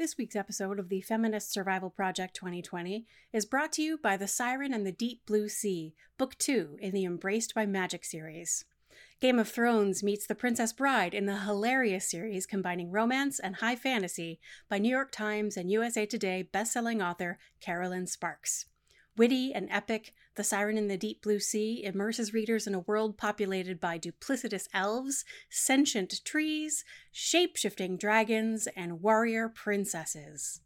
This 0.00 0.16
week's 0.16 0.34
episode 0.34 0.78
of 0.78 0.88
the 0.88 1.02
Feminist 1.02 1.52
Survival 1.52 1.90
Project 1.90 2.34
2020 2.34 3.04
is 3.34 3.44
brought 3.44 3.70
to 3.72 3.82
you 3.82 3.98
by 3.98 4.16
The 4.16 4.26
Siren 4.26 4.72
and 4.72 4.86
the 4.86 4.92
Deep 4.92 5.26
Blue 5.26 5.46
Sea, 5.46 5.92
Book 6.16 6.38
2 6.38 6.78
in 6.80 6.92
the 6.92 7.04
Embraced 7.04 7.54
by 7.54 7.66
Magic 7.66 8.06
series. 8.06 8.64
Game 9.20 9.38
of 9.38 9.46
Thrones 9.46 10.02
meets 10.02 10.26
The 10.26 10.34
Princess 10.34 10.72
Bride 10.72 11.12
in 11.12 11.26
the 11.26 11.40
hilarious 11.40 12.10
series 12.10 12.46
combining 12.46 12.90
romance 12.90 13.38
and 13.38 13.56
high 13.56 13.76
fantasy 13.76 14.40
by 14.70 14.78
New 14.78 14.88
York 14.88 15.12
Times 15.12 15.58
and 15.58 15.70
USA 15.70 16.06
Today 16.06 16.48
bestselling 16.50 17.06
author 17.06 17.38
Kerrelyn 17.62 18.08
Sparks. 18.08 18.64
Witty 19.18 19.52
and 19.52 19.68
epic, 19.70 20.14
The 20.36 20.44
Siren 20.44 20.78
in 20.78 20.88
the 20.88 20.96
Deep 20.96 21.22
Blue 21.22 21.40
Sea 21.40 21.84
immerses 21.84 22.32
readers 22.32 22.66
in 22.66 22.74
a 22.74 22.80
world 22.80 23.18
populated 23.18 23.80
by 23.80 23.98
duplicitous 23.98 24.68
elves, 24.72 25.24
sentient 25.50 26.24
trees, 26.24 26.84
shape 27.10 27.56
shifting 27.56 27.96
dragons, 27.96 28.68
and 28.76 29.02
warrior 29.02 29.48
princesses. 29.48 30.60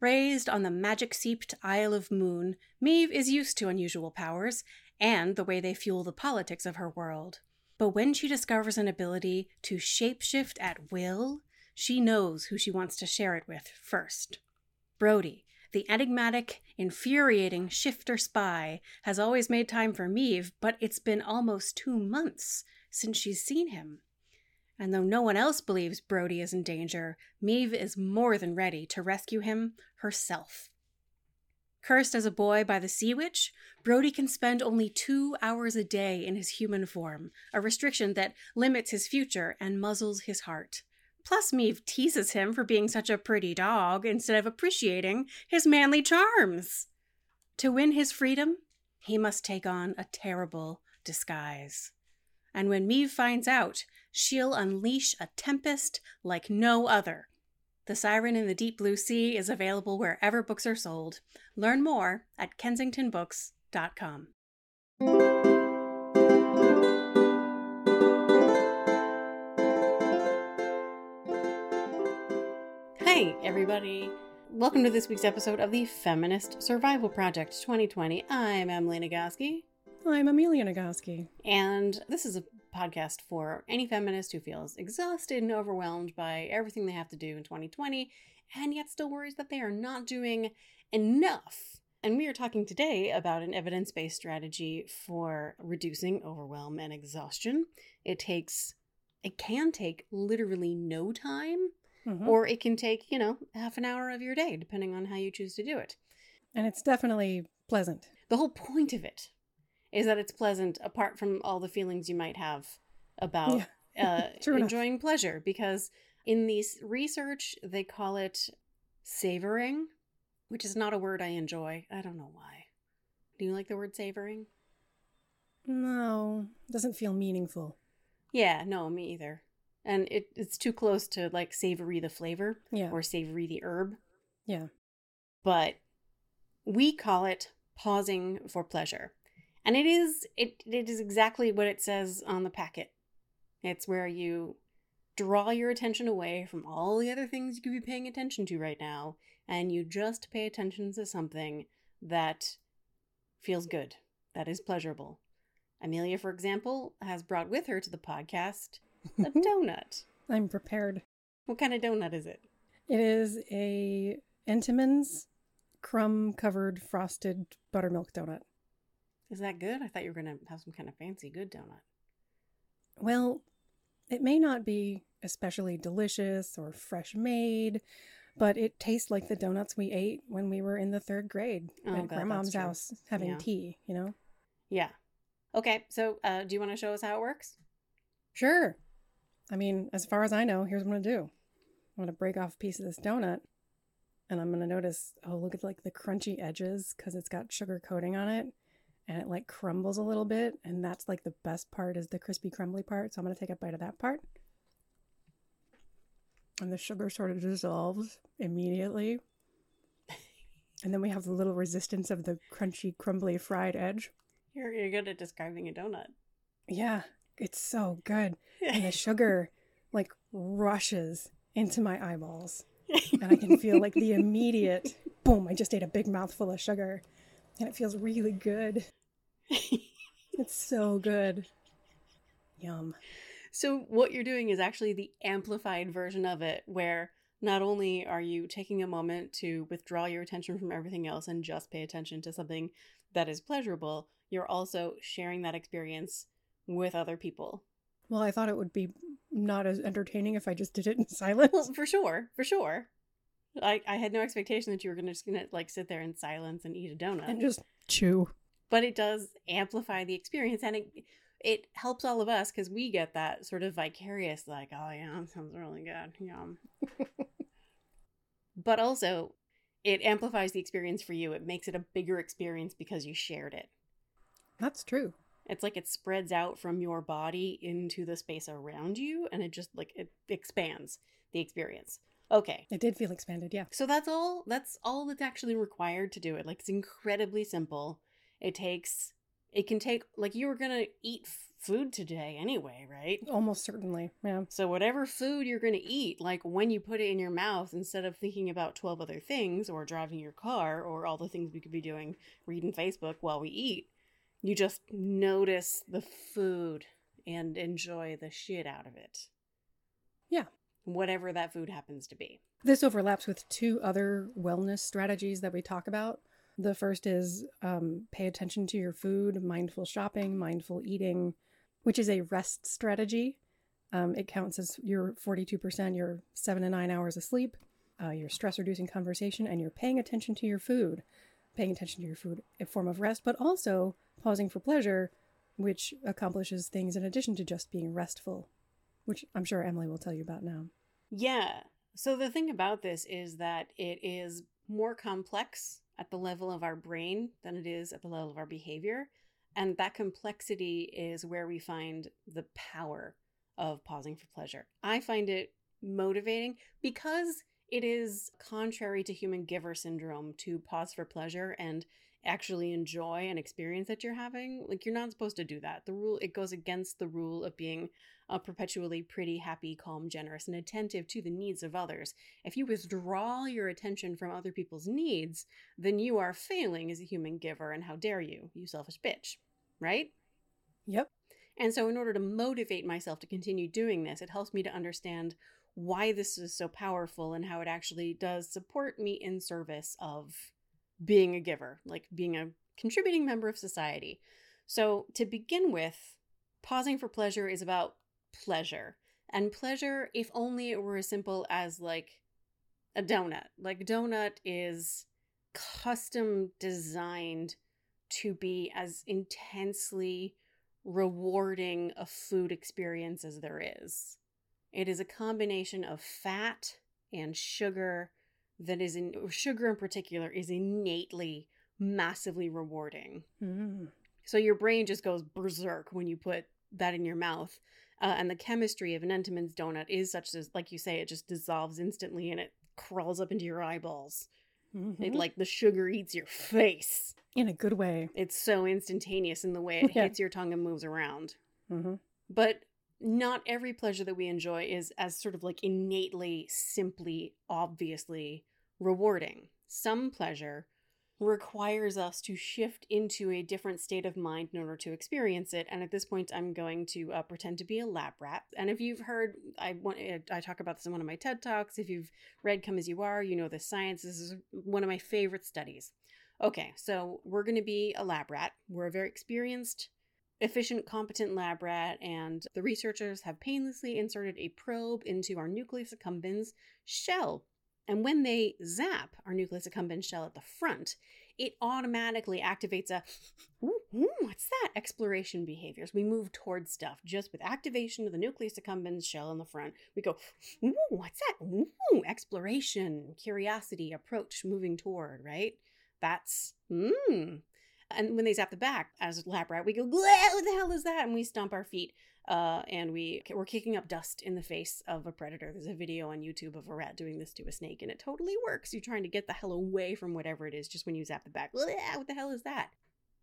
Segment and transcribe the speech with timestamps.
[0.00, 4.64] Raised on the magic seeped Isle of Moon, Maeve is used to unusual powers
[5.00, 7.40] and the way they fuel the politics of her world.
[7.78, 11.42] But when she discovers an ability to shapeshift at will,
[11.74, 14.38] she knows who she wants to share it with first.
[14.98, 21.22] Brody, the enigmatic, infuriating shifter spy, has always made time for Maeve, but it's been
[21.22, 24.00] almost two months since she's seen him.
[24.78, 28.86] And though no one else believes Brody is in danger, Maeve is more than ready
[28.86, 30.68] to rescue him herself.
[31.82, 33.52] Cursed as a boy by the Sea Witch,
[33.82, 38.34] Brody can spend only two hours a day in his human form, a restriction that
[38.54, 40.82] limits his future and muzzles his heart.
[41.24, 46.02] Plus, Maeve teases him for being such a pretty dog instead of appreciating his manly
[46.02, 46.88] charms.
[47.58, 48.56] To win his freedom,
[48.98, 51.92] he must take on a terrible disguise.
[52.54, 57.28] And when Maeve finds out, she'll unleash a tempest like no other.
[57.86, 61.20] The Siren in the Deep Blue Sea is available wherever books are sold.
[61.56, 64.28] Learn more at kensingtonbooks.com.
[73.42, 74.08] everybody.
[74.52, 78.24] Welcome to this week's episode of the Feminist Survival Project 2020.
[78.30, 79.64] I'm Emily Nagoski,
[80.06, 81.26] I'm Amelia Nagoski.
[81.44, 86.86] and this is a podcast for any feminist who feels exhausted and overwhelmed by everything
[86.86, 88.12] they have to do in 2020
[88.54, 90.50] and yet still worries that they are not doing
[90.92, 91.80] enough.
[92.04, 97.66] And we are talking today about an evidence based strategy for reducing overwhelm and exhaustion.
[98.04, 98.74] It takes,
[99.24, 101.70] it can take literally no time
[102.06, 102.26] Mhm.
[102.26, 105.16] or it can take, you know, half an hour of your day, depending on how
[105.16, 105.96] you choose to do it.
[106.54, 108.10] and it's definitely pleasant.
[108.28, 109.30] The whole point of it
[109.90, 112.66] is that it's pleasant, apart from all the feelings you might have
[113.18, 113.62] about
[113.98, 115.40] uh, enjoying pleasure.
[115.44, 115.90] Because
[116.26, 118.50] in these research, they call it
[119.02, 119.88] savoring,
[120.48, 121.86] which is not a word I enjoy.
[121.90, 122.66] I don't know why.
[123.38, 124.46] Do you like the word savoring?
[125.66, 127.76] No, doesn't feel meaningful.
[128.32, 129.42] Yeah, no, me either.
[129.84, 132.90] And it, it's too close to like savory the flavor Yeah.
[132.90, 133.96] or savory the herb.
[134.46, 134.66] yeah.
[135.42, 135.74] but
[136.64, 139.12] we call it pausing for pleasure.
[139.64, 142.92] And it is it it is exactly what it says on the packet.
[143.62, 144.56] It's where you
[145.16, 148.58] draw your attention away from all the other things you could be paying attention to
[148.58, 149.16] right now
[149.48, 151.66] and you just pay attention to something
[152.00, 152.56] that
[153.40, 153.96] feels good,
[154.34, 155.18] that is pleasurable.
[155.82, 158.78] Amelia, for example, has brought with her to the podcast
[159.18, 160.04] a donut.
[160.28, 161.02] I'm prepared.
[161.46, 162.40] What kind of donut is it?
[162.88, 164.16] It is a
[164.48, 165.26] Entenmann's
[165.80, 168.40] crumb covered frosted buttermilk donut.
[169.30, 169.82] Is that good?
[169.82, 171.80] I thought you were going to have some kind of fancy good donut.
[172.96, 173.40] Well,
[174.10, 177.80] it may not be especially delicious or fresh made,
[178.36, 181.70] but it tastes like the donuts we ate when we were in the third grade
[181.86, 183.38] Oh, at God, grandma's house having Yeah.
[183.38, 184.14] tea, you know?
[184.68, 184.88] Yeah.
[185.54, 187.56] Okay, so uh, do you want to show us how it works?
[188.32, 188.76] Sure.
[189.50, 191.30] I mean, as far as I know, here's what I'm gonna do.
[191.96, 193.40] I'm gonna break off a piece of this donut,
[194.30, 195.12] and I'm gonna notice.
[195.26, 198.46] Oh, look at like the crunchy edges because it's got sugar coating on it,
[199.08, 202.18] and it like crumbles a little bit, and that's like the best part is the
[202.18, 203.12] crispy crumbly part.
[203.12, 204.20] So I'm gonna take a bite of that part,
[206.60, 209.18] and the sugar sort of dissolves immediately,
[210.82, 214.10] and then we have the little resistance of the crunchy, crumbly fried edge.
[214.54, 216.06] You're, you're good at describing a donut.
[216.68, 217.02] Yeah,
[217.38, 218.36] it's so good.
[218.66, 219.50] and the sugar
[219.92, 222.64] like rushes into my eyeballs.
[223.12, 226.60] And i can feel like the immediate boom i just ate a big mouthful of
[226.60, 227.02] sugar.
[227.58, 228.84] And it feels really good.
[230.32, 231.46] It's so good.
[232.58, 232.94] Yum.
[233.50, 237.10] So what you're doing is actually the amplified version of it, where
[237.42, 241.44] not only are you taking a moment to withdraw your attention from everything else and
[241.44, 242.70] just pay attention to something
[243.12, 246.26] that is pleasurable, you're also sharing that experience
[246.74, 247.62] with other people.
[248.08, 248.88] well i thought it would be
[249.30, 252.88] not as entertaining if i just did it in silence Well, for sure, for sure.
[253.62, 256.16] I, I had no expectation that you were gonna just gonna like sit there in
[256.16, 257.28] silence and eat a donut.
[257.28, 258.28] and just chew
[258.70, 260.88] but it does amplify the experience and it
[261.44, 265.10] it helps all of us because we get that sort of vicarious like oh yeah
[265.18, 266.56] that sounds really good yum
[268.56, 269.34] but also
[269.84, 271.32] it amplifies the experience for you.
[271.32, 273.68] It makes it a bigger experience because you shared it.
[274.60, 275.12] That's true.
[275.52, 279.52] It's like it spreads out from your body into the space around you and it
[279.52, 280.98] just like it expands
[281.32, 282.00] the experience.
[282.30, 282.66] Okay.
[282.70, 283.64] It did feel expanded, yeah.
[283.70, 286.46] So that's all that's all that's actually required to do it.
[286.46, 288.00] Like it's incredibly simple.
[288.40, 289.12] It takes
[289.52, 291.26] it can take like you were going to eat
[291.60, 293.20] food today anyway, right?
[293.30, 294.44] Almost certainly, yeah.
[294.48, 297.74] So, whatever food you're going to eat, like when you put it in your mouth,
[297.74, 301.52] instead of thinking about 12 other things or driving your car or all the things
[301.52, 302.16] we could be doing,
[302.46, 303.88] reading Facebook while we eat,
[304.42, 306.02] you just notice the
[306.34, 306.84] food
[307.26, 309.26] and enjoy the shit out of it.
[310.28, 310.44] Yeah.
[310.84, 312.40] Whatever that food happens to be.
[312.64, 316.20] This overlaps with two other wellness strategies that we talk about.
[316.58, 321.34] The first is um, pay attention to your food, mindful shopping, mindful eating,
[321.84, 323.38] which is a rest strategy.
[323.92, 327.56] Um, it counts as your 42%, your seven to nine hours of sleep,
[328.02, 331.02] uh, your stress reducing conversation, and you're paying attention to your food.
[331.56, 335.10] Paying attention to your food, a form of rest, but also pausing for pleasure,
[335.56, 338.48] which accomplishes things in addition to just being restful,
[339.04, 340.66] which I'm sure Emily will tell you about now.
[341.10, 341.60] Yeah.
[341.94, 346.62] So the thing about this is that it is more complex at the level of
[346.62, 349.08] our brain than it is at the level of our behavior.
[349.54, 353.14] And that complexity is where we find the power
[353.58, 354.66] of pausing for pleasure.
[354.82, 355.52] I find it
[355.82, 357.42] motivating because
[357.72, 361.86] it is contrary to human giver syndrome to pause for pleasure and
[362.24, 364.66] actually enjoy an experience that you're having.
[364.68, 365.86] Like you're not supposed to do that.
[365.86, 367.88] The rule it goes against the rule of being
[368.28, 372.14] a perpetually pretty, happy, calm, generous, and attentive to the needs of others.
[372.44, 375.46] If you withdraw your attention from other people's needs,
[375.78, 379.36] then you are failing as a human giver, and how dare you, you selfish bitch,
[379.80, 380.10] right?
[380.86, 381.10] Yep.
[381.58, 384.74] And so, in order to motivate myself to continue doing this, it helps me to
[384.74, 385.34] understand
[385.74, 390.34] why this is so powerful and how it actually does support me in service of
[391.04, 392.48] being a giver, like being a
[392.78, 394.20] contributing member of society.
[394.66, 396.16] So, to begin with,
[396.62, 397.96] pausing for pleasure is about
[398.44, 398.96] pleasure.
[399.30, 402.20] And pleasure, if only it were as simple as like
[402.94, 403.46] a donut.
[403.58, 405.06] Like donut is
[405.54, 407.56] custom designed
[408.20, 410.34] to be as intensely
[410.84, 414.18] rewarding a food experience as there is.
[414.72, 416.76] It is a combination of fat
[417.12, 418.10] and sugar
[418.58, 421.46] that is in sugar in particular is innately
[421.78, 423.24] massively rewarding.
[423.42, 423.88] Mm.
[424.24, 426.44] So your brain just goes berserk when you put
[426.76, 427.58] that in your mouth.
[428.00, 431.08] Uh, and the chemistry of an Entenmann's donut is such as, like you say, it
[431.08, 434.28] just dissolves instantly and it crawls up into your eyeballs.
[434.74, 435.02] Mm-hmm.
[435.02, 437.14] It like the sugar eats your face.
[437.36, 438.10] In a good way.
[438.14, 440.04] It's so instantaneous in the way it Yeah.
[440.04, 441.34] hits your tongue and moves around.
[441.70, 441.94] Mm-hmm.
[442.30, 442.60] But
[443.02, 448.44] not every pleasure that we enjoy is as sort of like innately, simply, obviously
[448.78, 449.48] rewarding.
[449.68, 450.66] Some pleasure
[451.18, 455.66] requires us to shift into a different state of mind in order to experience it.
[455.70, 458.42] And at this point, I'm going to uh, pretend to be a lab rat.
[458.56, 459.98] And if you've heard, I want
[460.30, 461.78] I talk about this in one of my TED talks.
[461.78, 462.10] If you've
[462.42, 464.02] read "Come as You Are," you know the science.
[464.02, 465.92] This is one of my favorite studies.
[466.42, 468.52] Okay, so we're going to be a lab rat.
[468.68, 469.90] We're a very experienced
[470.42, 475.94] efficient, competent lab rat, and the researchers have painlessly inserted a probe into our nucleus
[475.94, 476.48] accumbens
[476.84, 477.44] shell.
[477.88, 480.96] And when they zap our nucleus accumbens shell at the front,
[481.38, 483.02] it automatically activates a
[483.64, 485.94] ooh, ooh, what's that exploration behaviors.
[485.94, 489.74] We move towards stuff just with activation of the nucleus accumbens shell in the front.
[489.96, 490.16] We go,
[490.64, 491.44] ooh, what's that?
[491.44, 495.54] Ooh, exploration, curiosity, approach, moving toward, right?
[496.00, 497.42] That's mmm.
[497.96, 500.72] And when they zap the back as a lab rat, we go, what the hell
[500.72, 501.04] is that?
[501.04, 501.92] And we stomp our feet.
[502.28, 505.50] Uh, and we we're kicking up dust in the face of a predator.
[505.52, 507.98] There's a video on YouTube of a rat doing this to a snake, and it
[507.98, 508.72] totally works.
[508.72, 511.24] You're trying to get the hell away from whatever it is just when you zap
[511.24, 511.50] the back.
[511.52, 512.68] What the hell is that?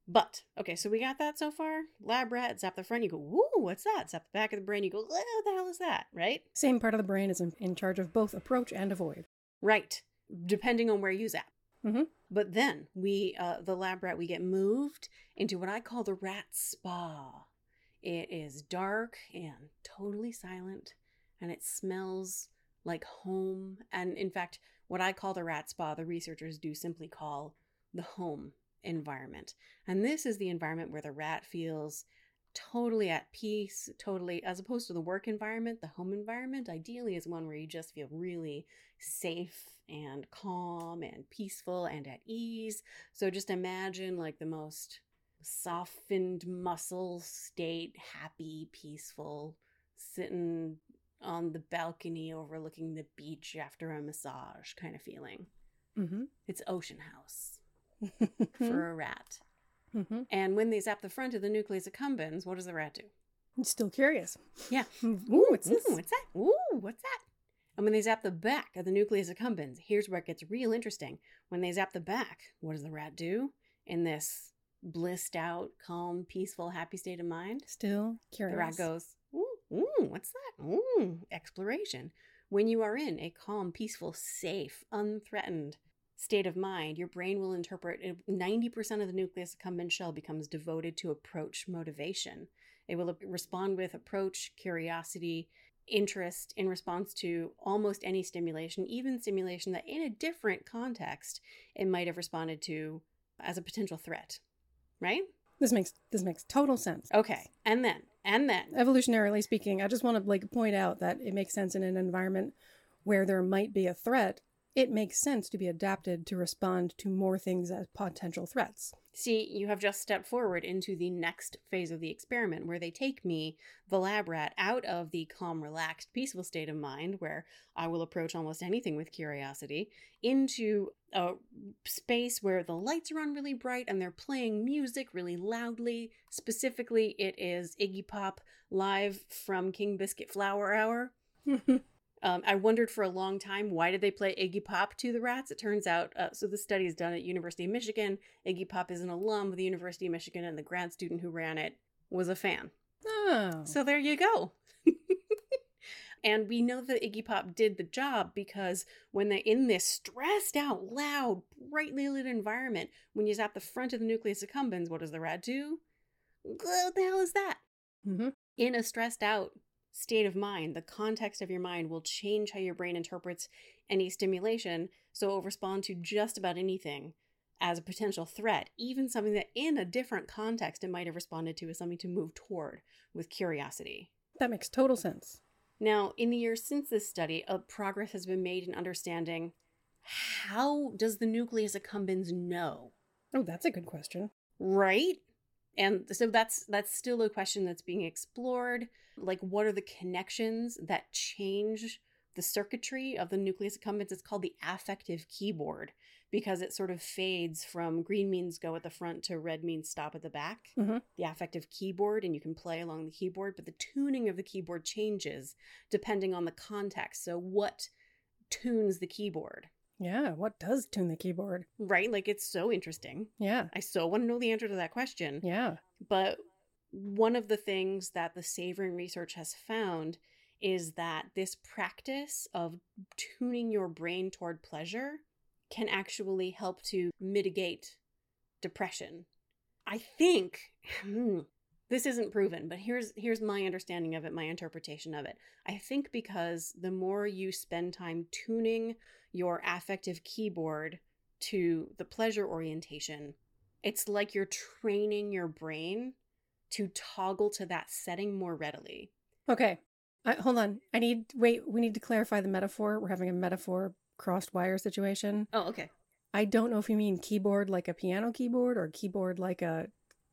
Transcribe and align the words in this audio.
But 0.06 0.42
okay, 0.60 0.76
so 0.76 0.90
we 0.90 1.00
got 1.00 1.20
that 1.20 1.38
so 1.38 1.52
far. 1.52 1.84
Lab 2.04 2.32
rat, 2.32 2.60
zap 2.60 2.76
the 2.76 2.84
front. 2.84 3.04
You 3.04 3.10
go, 3.10 3.18
woo, 3.18 3.44
what's 3.64 3.84
that? 3.84 4.10
Zap 4.10 4.24
the 4.24 4.38
back 4.38 4.52
of 4.52 4.60
the 4.60 4.66
brain. 4.66 4.84
You 4.84 4.90
go, 4.90 5.04
what 5.04 5.26
the 5.46 5.52
hell 5.52 5.68
is 5.70 5.78
that? 5.78 6.08
Right? 6.12 6.42
Same 6.54 6.80
part 6.80 6.96
of 6.96 6.98
the 6.98 7.04
brain 7.04 7.30
is 7.30 7.40
in, 7.40 7.54
in 7.60 7.76
charge 7.76 8.00
of 8.00 8.12
both 8.12 8.34
approach 8.34 8.74
and 8.74 8.92
avoid. 8.92 9.26
Right. 9.62 10.02
Depending 10.46 10.90
on 10.90 11.00
where 11.00 11.12
you 11.12 11.30
zap. 11.30 11.46
Mhm. 11.84 12.08
But 12.30 12.54
then 12.54 12.88
we, 12.94 13.36
uh, 13.40 13.62
the 13.62 13.76
lab 13.76 14.04
rat, 14.04 14.18
we 14.18 14.28
get 14.28 14.42
moved 14.42 15.10
into 15.36 15.58
what 15.58 15.70
I 15.70 15.80
call 15.80 16.04
the 16.04 16.14
rat 16.14 16.46
spa. 16.52 17.48
It 18.02 18.32
is 18.32 18.62
dark 18.62 19.18
and 19.34 19.70
totally 19.84 20.32
silent, 20.32 20.94
and 21.42 21.52
it 21.52 21.64
smells 21.64 22.50
like 22.84 23.04
home. 23.04 23.80
And 23.92 24.18
in 24.18 24.30
fact, 24.30 24.60
what 24.88 25.02
I 25.02 25.14
call 25.14 25.34
the 25.34 25.44
rat 25.44 25.70
spa, 25.70 25.96
the 25.96 26.06
researchers 26.06 26.60
do 26.60 26.74
simply 26.74 27.08
call 27.08 27.56
the 27.94 28.04
home 28.04 28.54
environment. 28.84 29.56
And 29.88 30.04
this 30.04 30.26
is 30.26 30.38
the 30.38 30.50
environment 30.50 30.92
where 30.92 31.02
the 31.02 31.12
rat 31.12 31.46
feels 31.46 32.06
totally 32.54 33.10
at 33.10 33.32
peace, 33.32 33.90
totally, 33.98 34.44
as 34.44 34.60
opposed 34.60 34.88
to 34.88 34.94
the 34.94 35.02
work 35.02 35.28
environment, 35.28 35.82
the 35.82 35.88
home 35.88 36.14
environment 36.14 36.70
ideally 36.70 37.16
is 37.16 37.28
one 37.28 37.46
where 37.46 37.56
you 37.56 37.68
just 37.68 37.94
feel 37.94 38.08
really 38.12 38.66
safe 38.98 39.79
and 39.90 40.30
calm 40.32 41.04
and 41.04 41.30
peaceful 41.30 41.86
and 41.86 42.08
at 42.08 42.20
ease. 42.26 42.84
So 43.14 43.30
just 43.30 43.50
imagine 43.50 44.18
like 44.18 44.40
the 44.40 44.46
most 44.46 45.00
softened 45.42 46.46
muscle 46.48 47.22
state, 47.22 47.96
happy, 48.22 48.70
peaceful, 48.72 49.56
sitting 49.96 50.78
on 51.22 51.52
the 51.52 51.60
balcony 51.60 52.34
overlooking 52.34 52.96
the 52.96 53.06
beach 53.16 53.58
after 53.60 53.92
a 53.92 54.02
massage 54.02 54.74
kind 54.76 54.96
of 54.96 55.02
feeling. 55.02 55.46
Mm-hmm. 55.98 56.24
It's 56.48 56.62
Ocean 56.68 57.00
House 57.14 57.60
for 58.58 58.90
a 58.90 58.96
rat. 58.96 59.40
mm-hmm. 59.96 60.22
And 60.32 60.56
when 60.56 60.70
they 60.70 60.80
zap 60.80 61.02
the 61.02 61.10
front 61.10 61.34
of 61.34 61.42
the 61.42 61.50
nucleus 61.50 61.88
accumbens, 61.88 62.46
what 62.46 62.56
does 62.56 62.66
the 62.66 62.74
rat 62.74 62.94
do? 62.94 63.04
I'm 63.58 63.64
still 63.66 63.90
curious. 63.90 64.38
Yeah. 64.70 64.84
Ooh, 65.04 65.48
what's? 65.50 65.70
Ooh, 65.70 65.82
what's 65.88 66.10
that? 66.10 66.26
Ooh, 66.38 66.80
what's 66.80 67.02
that? 67.02 67.20
And 67.80 67.86
when 67.86 67.94
they 67.94 68.02
zap 68.02 68.24
the 68.24 68.30
back 68.30 68.76
of 68.76 68.84
the 68.84 68.92
nucleus 68.92 69.30
accumbens, 69.30 69.78
here's 69.80 70.10
where 70.10 70.20
it 70.20 70.26
gets 70.26 70.44
real 70.50 70.74
interesting. 70.74 71.18
When 71.48 71.62
they 71.62 71.72
zap 71.72 71.94
the 71.94 72.02
back, 72.02 72.40
what 72.60 72.74
does 72.74 72.84
the 72.84 72.92
rat 72.92 73.16
do 73.16 73.54
in 73.88 74.04
this 74.04 74.52
blissed 74.84 75.38
out, 75.38 75.70
calm, 75.88 76.26
peaceful, 76.28 76.72
happy 76.72 76.98
state 76.98 77.22
of 77.22 77.26
mind? 77.26 77.64
Still 77.68 78.18
curious. 78.36 78.54
The 78.54 78.60
rat 78.60 78.76
goes, 78.76 79.16
ooh, 79.34 79.56
ooh, 79.74 80.08
what's 80.10 80.32
that? 80.32 80.62
Ooh, 80.62 81.20
exploration. 81.32 82.12
When 82.50 82.68
you 82.68 82.82
are 82.82 82.98
in 82.98 83.18
a 83.18 83.30
calm, 83.30 83.72
peaceful, 83.72 84.12
safe, 84.12 84.84
unthreatened 84.92 85.78
state 86.18 86.48
of 86.48 86.58
mind, 86.58 86.98
your 86.98 87.08
brain 87.08 87.40
will 87.40 87.54
interpret 87.54 88.02
90% 88.30 89.02
of 89.02 89.08
the 89.08 89.14
nucleus 89.14 89.56
accumbens 89.56 89.94
shell 89.94 90.12
becomes 90.12 90.50
devoted 90.50 90.98
to 90.98 91.12
approach 91.12 91.64
motivation. 91.66 92.48
It 92.90 92.98
will 92.98 93.16
respond 93.26 93.78
with 93.78 93.94
approach, 93.94 94.52
curiosity, 94.58 95.48
interest 95.90 96.54
in 96.56 96.70
response 96.70 97.14
to 97.16 97.52
almost 97.60 98.04
any 98.04 98.24
stimulation, 98.24 98.86
even 98.86 99.20
stimulation 99.20 99.72
that 99.74 99.88
in 99.88 100.02
a 100.02 100.10
different 100.10 100.66
context 100.66 101.42
it 101.76 101.88
might 101.88 102.08
have 102.08 102.18
responded 102.18 102.62
to 102.64 103.02
as 103.40 103.58
a 103.58 103.62
potential 103.62 103.98
threat. 103.98 104.40
Right? 105.00 105.22
This 105.60 105.72
makes 105.72 105.94
this 106.12 106.24
makes 106.24 106.44
total 106.44 106.78
sense. 106.78 107.10
Okay. 107.14 107.52
And 107.66 107.84
then, 107.84 108.04
and 108.24 108.50
then, 108.50 108.66
Evolutionarily 108.78 109.44
speaking, 109.44 109.82
I 109.82 109.88
just 109.88 110.04
want 110.04 110.18
to 110.18 110.28
like 110.28 110.50
point 110.52 110.76
out 110.76 111.00
that 111.00 111.20
it 111.22 111.34
makes 111.34 111.54
sense 111.54 111.76
in 111.76 111.84
an 111.84 111.98
environment 111.98 112.54
where 113.04 113.26
there 113.26 113.42
might 113.42 113.74
be 113.74 113.88
a 113.88 113.94
threat. 113.94 114.42
It 114.76 114.92
makes 114.92 115.20
sense 115.20 115.50
to 115.50 115.58
be 115.58 115.68
adapted 115.68 116.26
to 116.28 116.38
respond 116.38 116.94
to 117.00 117.10
more 117.10 117.38
things 117.38 117.72
as 117.72 117.88
potential 117.94 118.46
threats. 118.46 118.94
See, 119.14 119.46
you 119.52 119.68
have 119.68 119.80
just 119.80 120.02
stepped 120.02 120.28
forward 120.28 120.64
into 120.64 120.96
the 120.96 121.10
next 121.10 121.58
phase 121.70 121.92
of 121.92 122.00
the 122.00 122.12
experiment 122.12 122.68
where 122.68 122.80
they 122.80 122.92
take 122.92 123.26
me, 123.26 123.58
the 123.90 124.00
lab 124.00 124.30
rat, 124.30 124.54
out 124.58 124.86
of 124.86 125.12
the 125.12 125.26
calm, 125.26 125.62
relaxed, 125.62 126.14
peaceful 126.14 126.44
state 126.44 126.70
of 126.70 126.76
mind 126.78 127.16
where 127.20 127.46
I 127.76 127.88
will 127.88 128.02
approach 128.02 128.36
almost 128.36 128.62
anything 128.62 128.96
with 128.96 129.12
curiosity 129.12 129.90
into 130.22 130.90
a 131.12 131.32
space 131.86 132.42
where 132.42 132.64
the 132.64 132.76
lights 132.76 133.12
are 133.12 133.20
on 133.20 133.34
really 133.34 133.56
bright 133.56 133.86
and 133.88 134.00
they're 134.00 134.12
playing 134.12 134.64
music 134.64 135.08
really 135.14 135.36
loudly. 135.36 136.12
Specifically, 136.30 137.16
it 137.18 137.36
is 137.38 137.76
Iggy 137.82 138.08
Pop 138.08 138.40
live 138.70 139.20
from 139.46 139.72
King 139.72 139.98
Biscuit 139.98 140.32
Flower 140.32 140.74
Hour. 140.74 141.12
Um, 142.22 142.42
I 142.46 142.56
wondered 142.56 142.92
for 142.92 143.04
a 143.04 143.10
long 143.10 143.40
time 143.40 143.72
why 143.72 143.92
did 143.92 144.02
they 144.02 144.12
play 144.12 144.36
Iggy 144.36 144.64
Pop 144.64 144.96
to 144.98 145.14
the 145.14 145.22
rats. 145.22 145.52
It 145.52 145.58
turns 145.58 145.88
out, 145.88 146.12
uh, 146.18 146.30
so 146.34 146.48
the 146.48 146.58
study 146.58 146.86
is 146.86 146.96
done 146.96 147.14
at 147.14 147.22
University 147.24 147.66
of 147.66 147.72
Michigan. 147.72 148.18
Iggy 148.46 148.68
Pop 148.68 148.92
is 148.92 149.02
an 149.02 149.10
alum 149.10 149.52
of 149.52 149.58
the 149.58 149.64
University 149.64 150.06
of 150.08 150.12
Michigan, 150.12 150.44
and 150.44 150.58
the 150.58 150.62
grad 150.64 150.92
student 150.92 151.22
who 151.22 151.30
ran 151.30 151.58
it 151.58 151.78
was 152.10 152.28
a 152.30 152.36
fan. 152.36 152.72
oh. 153.08 153.62
So 153.66 153.84
there 153.84 154.00
you 154.00 154.18
go. 154.18 154.52
and 156.24 156.50
we 156.50 156.62
know 156.62 156.82
that 156.82 157.02
Iggy 157.02 157.24
Pop 157.24 157.56
did 157.56 157.78
the 157.78 157.84
job 157.84 158.32
because 158.34 158.86
when 159.12 159.30
they're 159.30 159.40
in 159.46 159.68
this 159.68 159.86
stressed 159.86 160.58
out, 160.58 160.92
loud, 160.92 161.44
brightly 161.72 162.10
lit 162.10 162.26
environment, 162.26 162.90
when 163.14 163.28
you 163.28 163.34
zap 163.34 163.54
the 163.54 163.60
front 163.60 163.94
of 163.94 164.00
the 164.00 164.06
nucleus 164.06 164.44
accumbens, 164.44 164.90
what 164.90 165.00
does 165.00 165.12
the 165.12 165.20
rat 165.20 165.42
do? 165.42 165.80
What 166.44 166.96
the 166.96 167.02
hell 167.02 167.20
is 167.20 167.34
that? 167.34 167.60
Mhm. 168.08 168.34
In 168.58 168.76
a 168.76 168.84
stressed 168.84 169.24
out 169.24 169.52
state 169.92 170.26
of 170.26 170.36
mind, 170.36 170.76
the 170.76 170.82
context 170.82 171.42
of 171.42 171.50
your 171.50 171.60
mind 171.60 171.90
will 171.90 172.02
change 172.02 172.52
how 172.52 172.60
your 172.60 172.76
brain 172.76 172.96
interprets 172.96 173.50
any 173.90 174.10
stimulation, 174.10 174.90
so 175.12 175.30
it 175.30 175.32
will 175.32 175.42
respond 175.42 175.84
to 175.86 175.96
just 175.96 176.38
about 176.38 176.58
anything 176.58 177.14
as 177.62 177.78
a 177.78 177.84
potential 177.84 178.26
threat, 178.26 178.70
even 178.78 179.10
something 179.10 179.34
that 179.34 179.50
in 179.54 179.78
a 179.78 179.86
different 179.86 180.28
context 180.28 180.84
it 180.84 180.90
might 180.90 181.08
have 181.08 181.16
responded 181.16 181.58
to 181.58 181.70
as 181.70 181.78
something 181.78 181.98
to 181.98 182.08
move 182.08 182.34
toward 182.34 182.82
with 183.14 183.30
curiosity. 183.30 184.12
That 184.40 184.50
makes 184.50 184.70
total 184.70 184.96
sense. 184.96 185.42
Now, 185.80 186.14
in 186.18 186.30
the 186.30 186.38
years 186.38 186.64
since 186.64 186.90
this 186.90 187.10
study, 187.10 187.44
a 187.48 187.60
progress 187.60 188.12
has 188.12 188.26
been 188.26 188.44
made 188.44 188.68
in 188.68 188.76
understanding 188.76 189.54
how 190.02 190.94
does 190.96 191.18
the 191.18 191.26
nucleus 191.26 191.76
accumbens 191.76 192.32
know 192.32 192.92
Oh, 193.34 193.44
that's 193.44 193.66
a 193.66 193.72
good 193.72 193.86
question. 193.86 194.32
right 194.60 195.18
and 195.80 196.06
so 196.12 196.28
that's 196.28 196.66
that's 196.66 196.96
still 196.96 197.22
a 197.24 197.30
question 197.30 197.66
that's 197.66 197.82
being 197.82 198.04
explored 198.04 198.88
like 199.18 199.40
what 199.42 199.66
are 199.66 199.72
the 199.72 199.82
connections 199.82 200.78
that 200.82 201.12
change 201.12 202.00
the 202.36 202.42
circuitry 202.42 203.18
of 203.18 203.30
the 203.30 203.38
nucleus 203.38 203.78
accumbens? 203.78 204.12
It's 204.12 204.22
called 204.22 204.44
the 204.44 204.56
affective 204.64 205.26
keyboard 205.28 205.92
because 206.32 206.62
it 206.62 206.74
sort 206.74 206.92
of 206.92 207.02
fades 207.02 207.66
from 207.66 208.04
green 208.04 208.30
means 208.30 208.58
go 208.60 208.76
at 208.76 208.84
the 208.84 208.90
front 208.90 209.24
to 209.24 209.40
red 209.40 209.64
means 209.64 209.90
stop 209.90 210.16
at 210.16 210.22
the 210.22 210.30
back. 210.30 210.70
Mhm. 210.78 211.02
the 211.18 211.24
affective 211.26 211.70
keyboard 211.70 212.24
and 212.24 212.34
you 212.34 212.40
can 212.40 212.56
play 212.56 212.80
along 212.80 213.06
the 213.06 213.12
keyboard 213.12 213.56
but 213.56 213.66
the 213.66 213.74
tuning 213.74 214.30
of 214.30 214.38
the 214.38 214.44
keyboard 214.44 214.86
changes 214.86 215.56
depending 215.90 216.34
on 216.34 216.46
the 216.46 216.52
context. 216.52 217.24
So 217.24 217.38
what 217.38 217.90
tunes 218.50 219.00
the 219.00 219.08
keyboard 219.08 219.70
Yeah, 220.00 220.32
what 220.32 220.58
does 220.60 220.86
tune 220.86 221.10
the 221.10 221.16
keyboard? 221.16 221.66
right 221.78 222.12
like 222.12 222.28
it's 222.28 222.46
so 222.50 222.72
interesting 222.72 223.28
Yeah. 223.38 223.66
i 223.76 223.80
so 223.80 224.08
want 224.08 224.24
to 224.24 224.28
know 224.28 224.40
the 224.40 224.52
answer 224.52 224.68
to 224.68 224.76
that 224.76 224.92
question 224.92 225.42
Yeah. 225.44 225.76
but 226.08 226.38
one 226.92 227.36
of 227.36 227.48
the 227.48 227.58
things 227.58 228.12
that 228.12 228.34
the 228.34 228.42
savoring 228.44 228.96
research 228.96 229.34
has 229.36 229.54
found 229.54 230.18
is 230.62 230.94
that 230.94 231.26
this 231.36 231.56
practice 231.56 232.48
of 232.54 232.76
tuning 233.16 233.72
your 233.72 233.88
brain 233.88 234.32
toward 234.32 234.62
pleasure 234.64 235.12
can 235.70 235.88
actually 235.88 236.50
help 236.50 236.82
to 236.82 237.12
mitigate 237.22 237.96
depression. 238.62 239.26
I 239.86 240.00
think 240.00 240.60
hmm, 241.04 241.42
this 241.90 242.06
isn't 242.06 242.32
proven, 242.32 242.68
but 242.68 242.78
here's 242.78 243.12
here's 243.16 243.42
my 243.42 243.66
understanding 243.66 244.16
of 244.16 244.26
it, 244.26 244.34
my 244.34 244.44
interpretation 244.44 245.14
of 245.16 245.26
it. 245.26 245.38
I 245.68 245.78
think 245.78 246.12
because 246.12 246.74
the 246.80 246.92
more 246.92 247.26
you 247.28 247.52
spend 247.52 247.94
time 247.94 248.28
tuning 248.32 248.96
your 249.32 249.62
affective 249.66 250.24
keyboard 250.24 251.00
to 251.40 251.88
the 251.98 252.06
pleasure 252.06 252.48
orientation, 252.48 253.34
it's 253.84 254.08
like 254.08 254.36
you're 254.36 254.48
training 254.82 255.32
your 255.32 255.48
brain 255.48 256.14
to 256.72 256.90
toggle 256.90 257.50
to 257.50 257.66
that 257.66 257.90
setting 257.90 258.38
more 258.38 258.56
readily. 258.56 259.12
Okay. 259.48 259.80
I, 260.26 260.34
hold 260.34 260.58
on. 260.58 260.82
I 260.94 261.00
need 261.00 261.26
wait. 261.36 261.68
We 261.68 261.82
need 261.82 261.94
to 261.96 262.00
clarify 262.00 262.42
the 262.42 262.48
metaphor. 262.48 263.00
We're 263.00 263.08
having 263.08 263.30
a 263.30 263.34
metaphor 263.34 263.94
crossed 264.18 264.54
wire 264.54 264.78
situation. 264.78 265.48
Oh, 265.54 265.70
okay. 265.70 265.90
I 266.34 266.46
don't 266.46 266.70
know 266.70 266.78
if 266.78 266.90
you 266.90 266.96
mean 266.96 267.18
keyboard 267.18 267.70
like 267.70 267.88
a 267.88 267.94
piano 267.94 268.32
keyboard 268.32 268.78
or 268.78 268.90
keyboard 268.90 269.40
like 269.40 269.64
a 269.64 269.88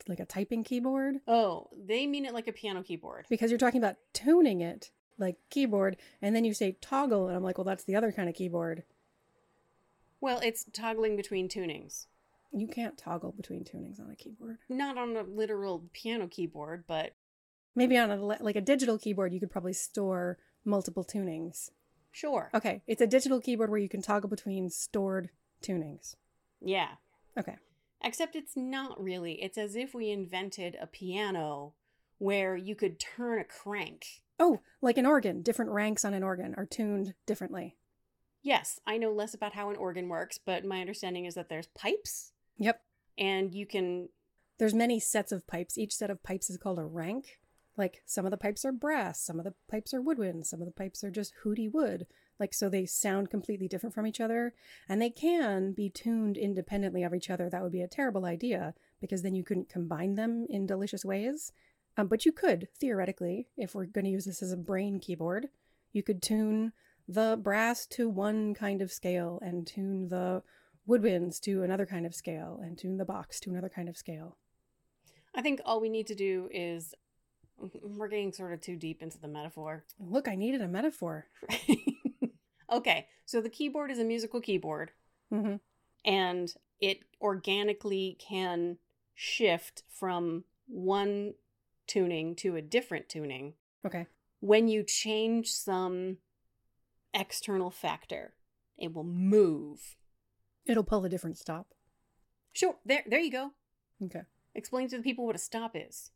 like 0.08 0.20
a 0.20 0.24
typing 0.26 0.62
keyboard 0.64 1.16
Oh, 1.26 1.68
they 1.76 2.06
mean 2.06 2.24
it 2.24 2.34
like 2.34 2.48
a 2.48 2.52
piano 2.52 2.82
keyboard. 2.82 3.26
because 3.28 3.50
you're 3.50 3.58
talking 3.58 3.80
about 3.82 3.96
tuning 4.12 4.60
it 4.60 4.90
like 5.18 5.36
keyboard 5.50 5.96
and 6.20 6.34
then 6.36 6.44
you 6.44 6.52
say 6.54 6.76
toggle 6.80 7.28
and 7.28 7.36
I'm 7.36 7.42
like, 7.42 7.56
well, 7.58 7.64
that's 7.64 7.84
the 7.84 7.96
other 7.96 8.12
kind 8.12 8.28
of 8.28 8.34
keyboard. 8.34 8.82
Well, 10.20 10.40
it's 10.42 10.64
toggling 10.72 11.16
between 11.16 11.48
tunings. 11.48 12.06
You 12.52 12.66
can't 12.68 12.96
toggle 12.96 13.32
between 13.32 13.64
tunings 13.64 14.00
on 14.00 14.10
a 14.10 14.16
keyboard. 14.16 14.58
Not 14.68 14.96
on 14.96 15.16
a 15.16 15.22
literal 15.22 15.84
piano 15.92 16.26
keyboard, 16.28 16.84
but 16.86 17.14
Maybe 17.74 17.98
on 17.98 18.10
a 18.10 18.16
like 18.16 18.56
a 18.56 18.62
digital 18.62 18.96
keyboard, 18.98 19.34
you 19.34 19.40
could 19.40 19.50
probably 19.50 19.74
store 19.74 20.38
multiple 20.64 21.04
tunings. 21.04 21.70
sure. 22.10 22.50
Okay, 22.54 22.80
it's 22.86 23.02
a 23.02 23.06
digital 23.06 23.40
keyboard 23.40 23.68
where 23.70 23.78
you 23.78 23.88
can 23.90 24.00
toggle 24.00 24.30
between 24.30 24.70
stored 24.70 25.28
tunings. 25.62 26.16
Yeah. 26.62 26.88
Okay. 27.38 27.56
Except 28.02 28.36
it's 28.36 28.56
not 28.56 29.02
really. 29.02 29.42
It's 29.42 29.58
as 29.58 29.74
if 29.76 29.94
we 29.94 30.10
invented 30.10 30.76
a 30.80 30.86
piano 30.86 31.74
where 32.18 32.56
you 32.56 32.74
could 32.74 32.98
turn 32.98 33.38
a 33.38 33.44
crank. 33.44 34.22
Oh, 34.38 34.60
like 34.80 34.98
an 34.98 35.06
organ. 35.06 35.42
Different 35.42 35.70
ranks 35.70 36.04
on 36.04 36.14
an 36.14 36.22
organ 36.22 36.54
are 36.56 36.66
tuned 36.66 37.14
differently. 37.26 37.76
Yes, 38.42 38.78
I 38.86 38.96
know 38.98 39.10
less 39.12 39.34
about 39.34 39.54
how 39.54 39.70
an 39.70 39.76
organ 39.76 40.08
works, 40.08 40.38
but 40.38 40.64
my 40.64 40.80
understanding 40.80 41.24
is 41.24 41.34
that 41.34 41.48
there's 41.48 41.66
pipes 41.68 42.32
Yep. 42.58 42.80
and 43.18 43.52
you 43.54 43.66
can 43.66 44.08
There's 44.58 44.74
many 44.74 45.00
sets 45.00 45.32
of 45.32 45.46
pipes. 45.46 45.76
Each 45.76 45.94
set 45.94 46.10
of 46.10 46.22
pipes 46.22 46.48
is 46.48 46.56
called 46.56 46.78
a 46.78 46.84
rank. 46.84 47.40
Like 47.76 48.02
some 48.06 48.24
of 48.24 48.30
the 48.30 48.38
pipes 48.38 48.64
are 48.64 48.72
brass, 48.72 49.20
some 49.20 49.38
of 49.38 49.44
the 49.44 49.54
pipes 49.70 49.92
are 49.92 50.00
woodwind, 50.00 50.46
some 50.46 50.60
of 50.60 50.66
the 50.66 50.72
pipes 50.72 51.02
are 51.04 51.10
just 51.10 51.34
hooty 51.42 51.68
wood. 51.68 52.06
Like 52.38 52.52
so 52.52 52.68
they 52.68 52.86
sound 52.86 53.30
completely 53.30 53.68
different 53.68 53.94
from 53.94 54.06
each 54.06 54.20
other 54.20 54.54
and 54.88 55.00
they 55.00 55.10
can 55.10 55.72
be 55.72 55.88
tuned 55.88 56.36
independently 56.36 57.02
of 57.02 57.14
each 57.14 57.30
other. 57.30 57.48
That 57.48 57.62
would 57.62 57.72
be 57.72 57.82
a 57.82 57.88
terrible 57.88 58.24
idea 58.24 58.74
because 59.00 59.22
then 59.22 59.34
you 59.34 59.44
couldn't 59.44 59.68
combine 59.68 60.14
them 60.14 60.46
in 60.48 60.66
delicious 60.66 61.04
ways. 61.04 61.52
Um, 61.96 62.08
but 62.08 62.26
you 62.26 62.32
could 62.32 62.68
theoretically, 62.78 63.48
if 63.56 63.74
we're 63.74 63.86
going 63.86 64.04
to 64.04 64.10
use 64.10 64.26
this 64.26 64.42
as 64.42 64.52
a 64.52 64.56
brain 64.56 65.00
keyboard, 65.00 65.48
you 65.92 66.02
could 66.02 66.22
tune 66.22 66.72
the 67.08 67.38
brass 67.42 67.86
to 67.86 68.08
one 68.08 68.52
kind 68.52 68.82
of 68.82 68.92
scale 68.92 69.38
and 69.42 69.66
tune 69.66 70.08
the 70.08 70.42
woodwinds 70.88 71.40
to 71.40 71.62
another 71.62 71.86
kind 71.86 72.04
of 72.04 72.14
scale 72.14 72.60
and 72.62 72.76
tune 72.76 72.98
the 72.98 73.04
box 73.04 73.40
to 73.40 73.50
another 73.50 73.68
kind 73.68 73.88
of 73.88 73.96
scale. 73.96 74.36
I 75.34 75.42
think 75.42 75.60
all 75.64 75.80
we 75.80 75.88
need 75.88 76.06
to 76.08 76.14
do 76.14 76.48
is 76.52 76.94
We're 77.82 78.08
getting 78.08 78.32
sort 78.32 78.52
of 78.52 78.60
too 78.60 78.76
deep 78.76 79.02
into 79.02 79.18
the 79.18 79.28
metaphor. 79.28 79.84
Look, 79.98 80.28
I 80.28 80.34
needed 80.34 80.60
a 80.60 80.68
metaphor. 80.68 81.26
okay, 82.70 83.08
so 83.24 83.40
the 83.40 83.48
keyboard 83.48 83.90
is 83.90 83.98
a 83.98 84.04
musical 84.04 84.40
keyboard, 84.40 84.92
hmm 85.30 85.56
and 86.04 86.54
it 86.80 87.00
organically 87.20 88.16
can 88.20 88.78
shift 89.14 89.82
from 89.90 90.44
one 90.68 91.34
tuning 91.86 92.34
to 92.36 92.54
a 92.54 92.62
different 92.62 93.08
tuning 93.08 93.54
Okay. 93.84 94.06
when 94.40 94.68
you 94.68 94.82
change 94.84 95.52
some 95.52 96.18
external 97.14 97.70
factor. 97.70 98.34
It 98.76 98.92
will 98.92 99.04
move. 99.04 99.96
It'll 100.66 100.84
pull 100.84 101.04
a 101.04 101.08
different 101.08 101.38
stop. 101.38 101.68
Sure, 102.52 102.76
there, 102.84 103.02
there 103.06 103.20
you 103.20 103.30
go. 103.32 103.52
Okay. 104.04 104.22
Explain 104.54 104.88
to 104.88 104.96
the 104.98 105.02
people 105.02 105.26
what 105.26 105.34
a 105.34 105.38
stop 105.38 105.72
is. 105.74 106.10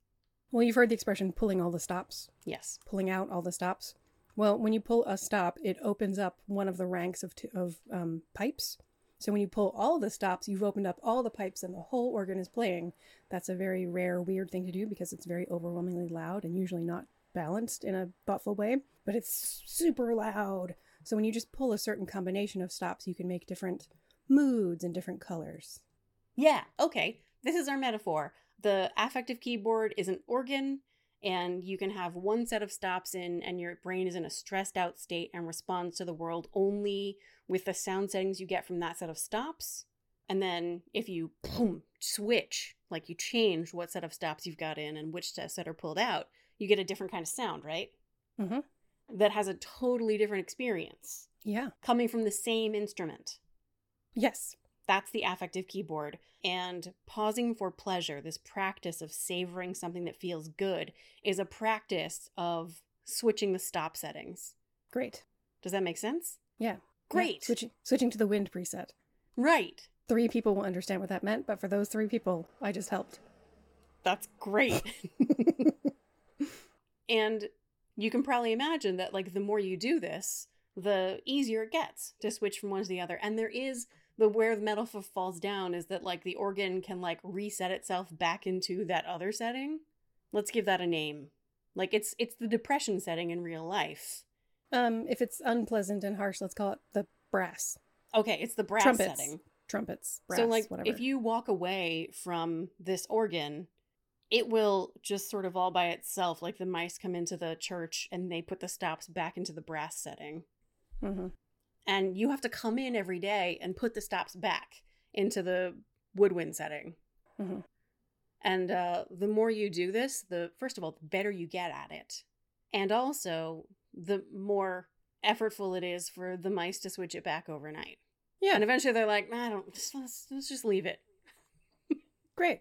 Well, 0.53 0.63
you've 0.63 0.75
heard 0.77 0.89
the 0.91 0.95
expression 0.95 1.33
pulling 1.33 1.61
all 1.61 1.71
the 1.71 1.81
stops, 1.81 2.29
Yes. 2.45 2.79
pulling 2.85 3.09
out 3.09 3.31
all 3.31 3.43
the 3.43 3.53
stops. 3.53 3.95
Well, 4.37 4.59
when 4.59 4.73
you 4.73 4.81
pull 4.81 5.05
a 5.05 5.19
stop, 5.19 5.59
it 5.63 5.79
opens 5.83 6.19
up 6.19 6.39
one 6.47 6.69
of 6.69 6.77
the 6.77 6.87
ranks 6.87 7.23
of, 7.23 7.35
t- 7.35 7.49
of 7.55 7.77
um, 7.93 8.23
pipes. 8.35 8.79
So 9.19 9.33
when 9.33 9.43
you 9.43 9.49
pull 9.49 9.75
all 9.77 9.99
the 9.99 10.09
stops, 10.09 10.49
you've 10.49 10.63
opened 10.63 10.87
up 10.87 10.99
all 11.03 11.23
the 11.23 11.29
pipes 11.31 11.63
and 11.63 11.75
the 11.75 11.81
whole 11.81 12.13
organ 12.15 12.39
is 12.39 12.49
playing. 12.49 12.95
That's 13.29 13.51
a 13.51 13.55
very 13.55 13.87
rare, 13.87 14.23
weird 14.23 14.51
thing 14.51 14.65
to 14.65 14.73
do 14.73 14.87
because 14.87 15.13
it's 15.13 15.27
very 15.27 15.47
overwhelmingly 15.51 16.09
loud 16.09 16.45
and 16.45 16.57
usually 16.57 16.85
not 16.85 17.05
balanced 17.35 17.85
in 17.85 17.95
a 17.95 18.09
thoughtful 18.27 18.55
way, 18.55 18.79
but 19.05 19.15
it's 19.15 19.63
super 19.67 20.15
loud. 20.15 20.75
So 21.05 21.17
when 21.17 21.25
you 21.25 21.33
just 21.33 21.53
pull 21.53 21.73
a 21.73 21.79
certain 21.79 22.07
combination 22.07 22.63
of 22.63 22.73
stops, 22.73 23.07
you 23.07 23.15
can 23.15 23.29
make 23.29 23.47
different 23.47 23.89
moods 24.29 24.85
and 24.85 24.95
different 24.95 25.21
colors. 25.21 25.81
Yeah, 26.35 26.63
okay. 26.79 27.21
This 27.43 27.57
is 27.57 27.69
our 27.69 27.79
metaphor. 27.79 28.33
The 28.63 28.91
affective 28.97 29.41
keyboard 29.41 29.95
is 29.97 30.09
an 30.09 30.21
organ, 30.27 30.81
and 31.23 31.63
you 31.65 31.77
can 31.79 31.91
have 31.91 32.15
one 32.15 32.47
set 32.47 32.63
of 32.63 32.73
stops 32.73 33.15
in, 33.15 33.43
and 33.43 33.61
your 33.61 33.77
brain 33.83 34.07
is 34.07 34.15
in 34.15 34.25
a 34.25 34.31
stressed 34.31 34.77
out 34.77 34.99
state 34.99 35.31
and 35.35 35.47
responds 35.47 35.97
to 35.97 36.05
the 36.05 36.15
world 36.15 36.49
only 36.55 37.19
with 37.49 37.65
the 37.65 37.75
sound 37.75 38.11
settings 38.11 38.41
you 38.41 38.47
get 38.47 38.67
from 38.67 38.81
that 38.81 38.99
set 38.99 39.11
of 39.11 39.19
stops. 39.19 39.85
And 40.29 40.41
then 40.41 40.83
if 40.95 41.09
you 41.09 41.33
boom, 41.43 41.83
switch, 41.99 42.77
like 42.89 43.09
you 43.09 43.15
change 43.15 43.75
what 43.75 43.91
set 43.91 44.05
of 44.05 44.15
stops 44.15 44.47
you've 44.47 44.57
got 44.57 44.79
in 44.79 44.97
and 44.97 45.13
which 45.13 45.33
set 45.33 45.67
are 45.67 45.75
pulled 45.75 45.99
out, 45.99 46.29
you 46.59 46.69
get 46.69 46.79
a 46.79 46.85
different 46.85 47.11
kind 47.11 47.23
of 47.23 47.29
sound, 47.29 47.65
right? 47.65 47.91
Mhm. 48.39 48.63
That 49.09 49.33
has 49.33 49.49
a 49.49 49.55
totally 49.55 50.17
different 50.17 50.45
experience 50.45 51.29
Yeah. 51.43 51.71
coming 51.83 52.07
from 52.07 52.23
the 52.23 52.31
same 52.31 52.75
instrument. 52.75 53.39
Yes. 54.15 54.57
That's 54.91 55.13
the 55.13 55.23
affective 55.23 55.69
keyboard. 55.69 56.19
And 56.43 56.95
pausing 57.07 57.55
for 57.55 57.71
pleasure, 57.71 58.21
this 58.21 58.37
practice 58.37 59.01
of 59.01 59.13
savoring 59.13 59.73
something 59.73 60.05
that 60.07 60.17
feels 60.17 60.49
good, 60.49 60.93
is 61.23 61.39
a 61.39 61.45
practice 61.45 62.29
of 62.37 62.83
switching 63.05 63.53
the 63.53 63.61
stop 63.61 63.97
settings. 63.97 64.55
Great. 64.91 65.23
Does 65.63 65.71
that 65.71 65.85
make 65.85 65.97
sense? 65.97 66.39
Yeah. 66.59 66.79
Great. 67.09 67.35
Yeah. 67.35 67.47
Switching 67.47 67.71
switching 67.85 68.11
to 68.11 68.19
the 68.19 68.27
wind 68.27 68.51
preset. 68.51 68.89
Right. 69.37 69.87
Three 70.09 70.27
people 70.27 70.57
will 70.57 70.65
understand 70.65 70.99
what 70.99 71.09
that 71.11 71.23
meant, 71.23 71.47
but 71.47 71.61
for 71.61 71.69
those 71.69 71.89
three 71.89 72.09
people, 72.09 72.49
I 72.61 72.73
just 72.73 72.89
helped. 72.89 73.21
That's 74.03 74.27
great. 74.41 74.83
and 77.09 77.49
you 77.97 78.11
can 78.11 78.25
probably 78.25 78.51
imagine 78.51 78.97
that, 78.97 79.15
like, 79.15 79.35
the 79.35 79.39
more 79.39 79.61
you 79.61 79.77
do 79.77 80.01
this, 80.01 80.49
the 80.77 81.21
easier 81.25 81.63
it 81.63 81.71
gets 81.71 82.15
to 82.23 82.33
switch 82.33 82.59
from 82.59 82.71
one 82.71 82.83
to 82.83 82.89
the 82.89 83.01
other. 83.01 83.21
And 83.23 83.39
there 83.39 83.49
is 83.49 83.87
the 84.21 84.29
where 84.29 84.55
the 84.55 84.63
metaphor 84.63 85.03
falls 85.03 85.41
down 85.41 85.75
is 85.75 85.87
that, 85.87 86.05
like, 86.05 86.23
the 86.23 86.37
organ 86.37 86.81
can, 86.83 87.01
like, 87.01 87.19
reset 87.25 87.73
itself 87.73 88.07
back 88.13 88.47
into 88.47 88.85
that 88.85 89.05
other 89.07 89.33
setting. 89.33 89.81
Let's 90.33 90.53
give 90.53 90.67
that 90.67 90.81
a 90.81 90.87
name. 90.87 91.29
Like, 91.75 91.93
it's 91.93 92.15
it's 92.19 92.37
the 92.37 92.47
depression 92.47 93.01
setting 93.01 93.31
in 93.31 93.43
real 93.43 93.67
life. 93.67 94.23
Um, 94.73 95.07
if 95.09 95.21
it's 95.21 95.41
unpleasant 95.45 96.05
and 96.05 96.17
harsh, 96.17 96.41
let's 96.41 96.55
call 96.55 96.73
it 96.73 96.79
the 96.93 97.07
brass. 97.33 97.77
Okay, 98.15 98.39
it's 98.41 98.55
the 98.55 98.65
brass 98.65 98.85
Trumpets. 98.85 99.19
setting. 99.19 99.41
Trumpets, 99.69 100.21
brass, 100.27 100.41
so 100.41 100.47
like 100.47 100.69
whatever. 100.69 100.89
if 100.89 100.99
you 100.99 101.17
walk 101.17 101.47
away 101.47 102.11
from 102.25 102.71
this 102.81 103.07
organ 103.09 103.69
it 104.31 104.49
will 104.49 104.93
just 105.01 105.31
sort 105.31 105.45
of 105.45 105.57
all 105.57 105.71
by 105.71 105.91
itself 105.91 106.43
like 106.43 106.59
the 106.59 106.67
mice 106.67 106.99
come 106.99 107.15
into 107.15 107.37
the 107.37 107.57
church 107.61 108.09
and 108.11 108.33
they 108.33 108.43
put 108.43 108.59
the 108.59 108.67
stops 108.67 109.07
back 109.07 109.37
into 109.37 109.53
the 109.53 109.61
brass 109.61 109.97
setting 109.97 110.43
hmm 111.01 111.29
and 111.91 112.17
you 112.17 112.31
have 112.31 112.41
to 112.41 112.49
come 112.49 112.79
in 112.79 112.95
every 112.95 113.19
day 113.19 113.59
and 113.61 113.77
put 113.77 113.95
the 113.95 114.01
stops 114.01 114.37
back 114.37 114.83
into 115.13 115.43
the 115.43 115.75
woodwind 116.15 116.55
setting. 116.55 116.95
Mhm. 117.39 117.65
and 118.43 118.71
uh, 118.71 119.05
the 119.11 119.27
more 119.27 119.51
you 119.51 119.69
do 119.71 119.91
this 119.93 120.23
the 120.23 120.51
first 120.59 120.79
of 120.79 120.85
all 120.85 120.93
the 120.93 121.07
better 121.07 121.31
you 121.31 121.47
get 121.47 121.71
at 121.71 121.91
it. 121.91 122.23
And 122.73 122.93
also 122.93 123.67
the 123.93 124.25
more 124.33 124.89
effortful 125.25 125.77
it 125.77 125.85
is 125.85 126.09
for 126.09 126.37
the 126.37 126.51
mice 126.51 126.79
to 126.81 126.91
switch 126.91 127.15
it 127.15 127.25
back 127.25 127.49
overnight. 127.49 127.99
Yeah, 128.41 128.55
and 128.55 128.63
eventually 128.65 128.93
they're 128.93 129.07
like 129.07 129.33
i 129.33 129.49
don't 129.49 129.73
just, 129.75 129.95
let's, 129.95 130.27
let's 130.31 130.49
just 130.49 130.65
leave 130.65 130.87
it. 130.87 131.01
Great. 132.37 132.61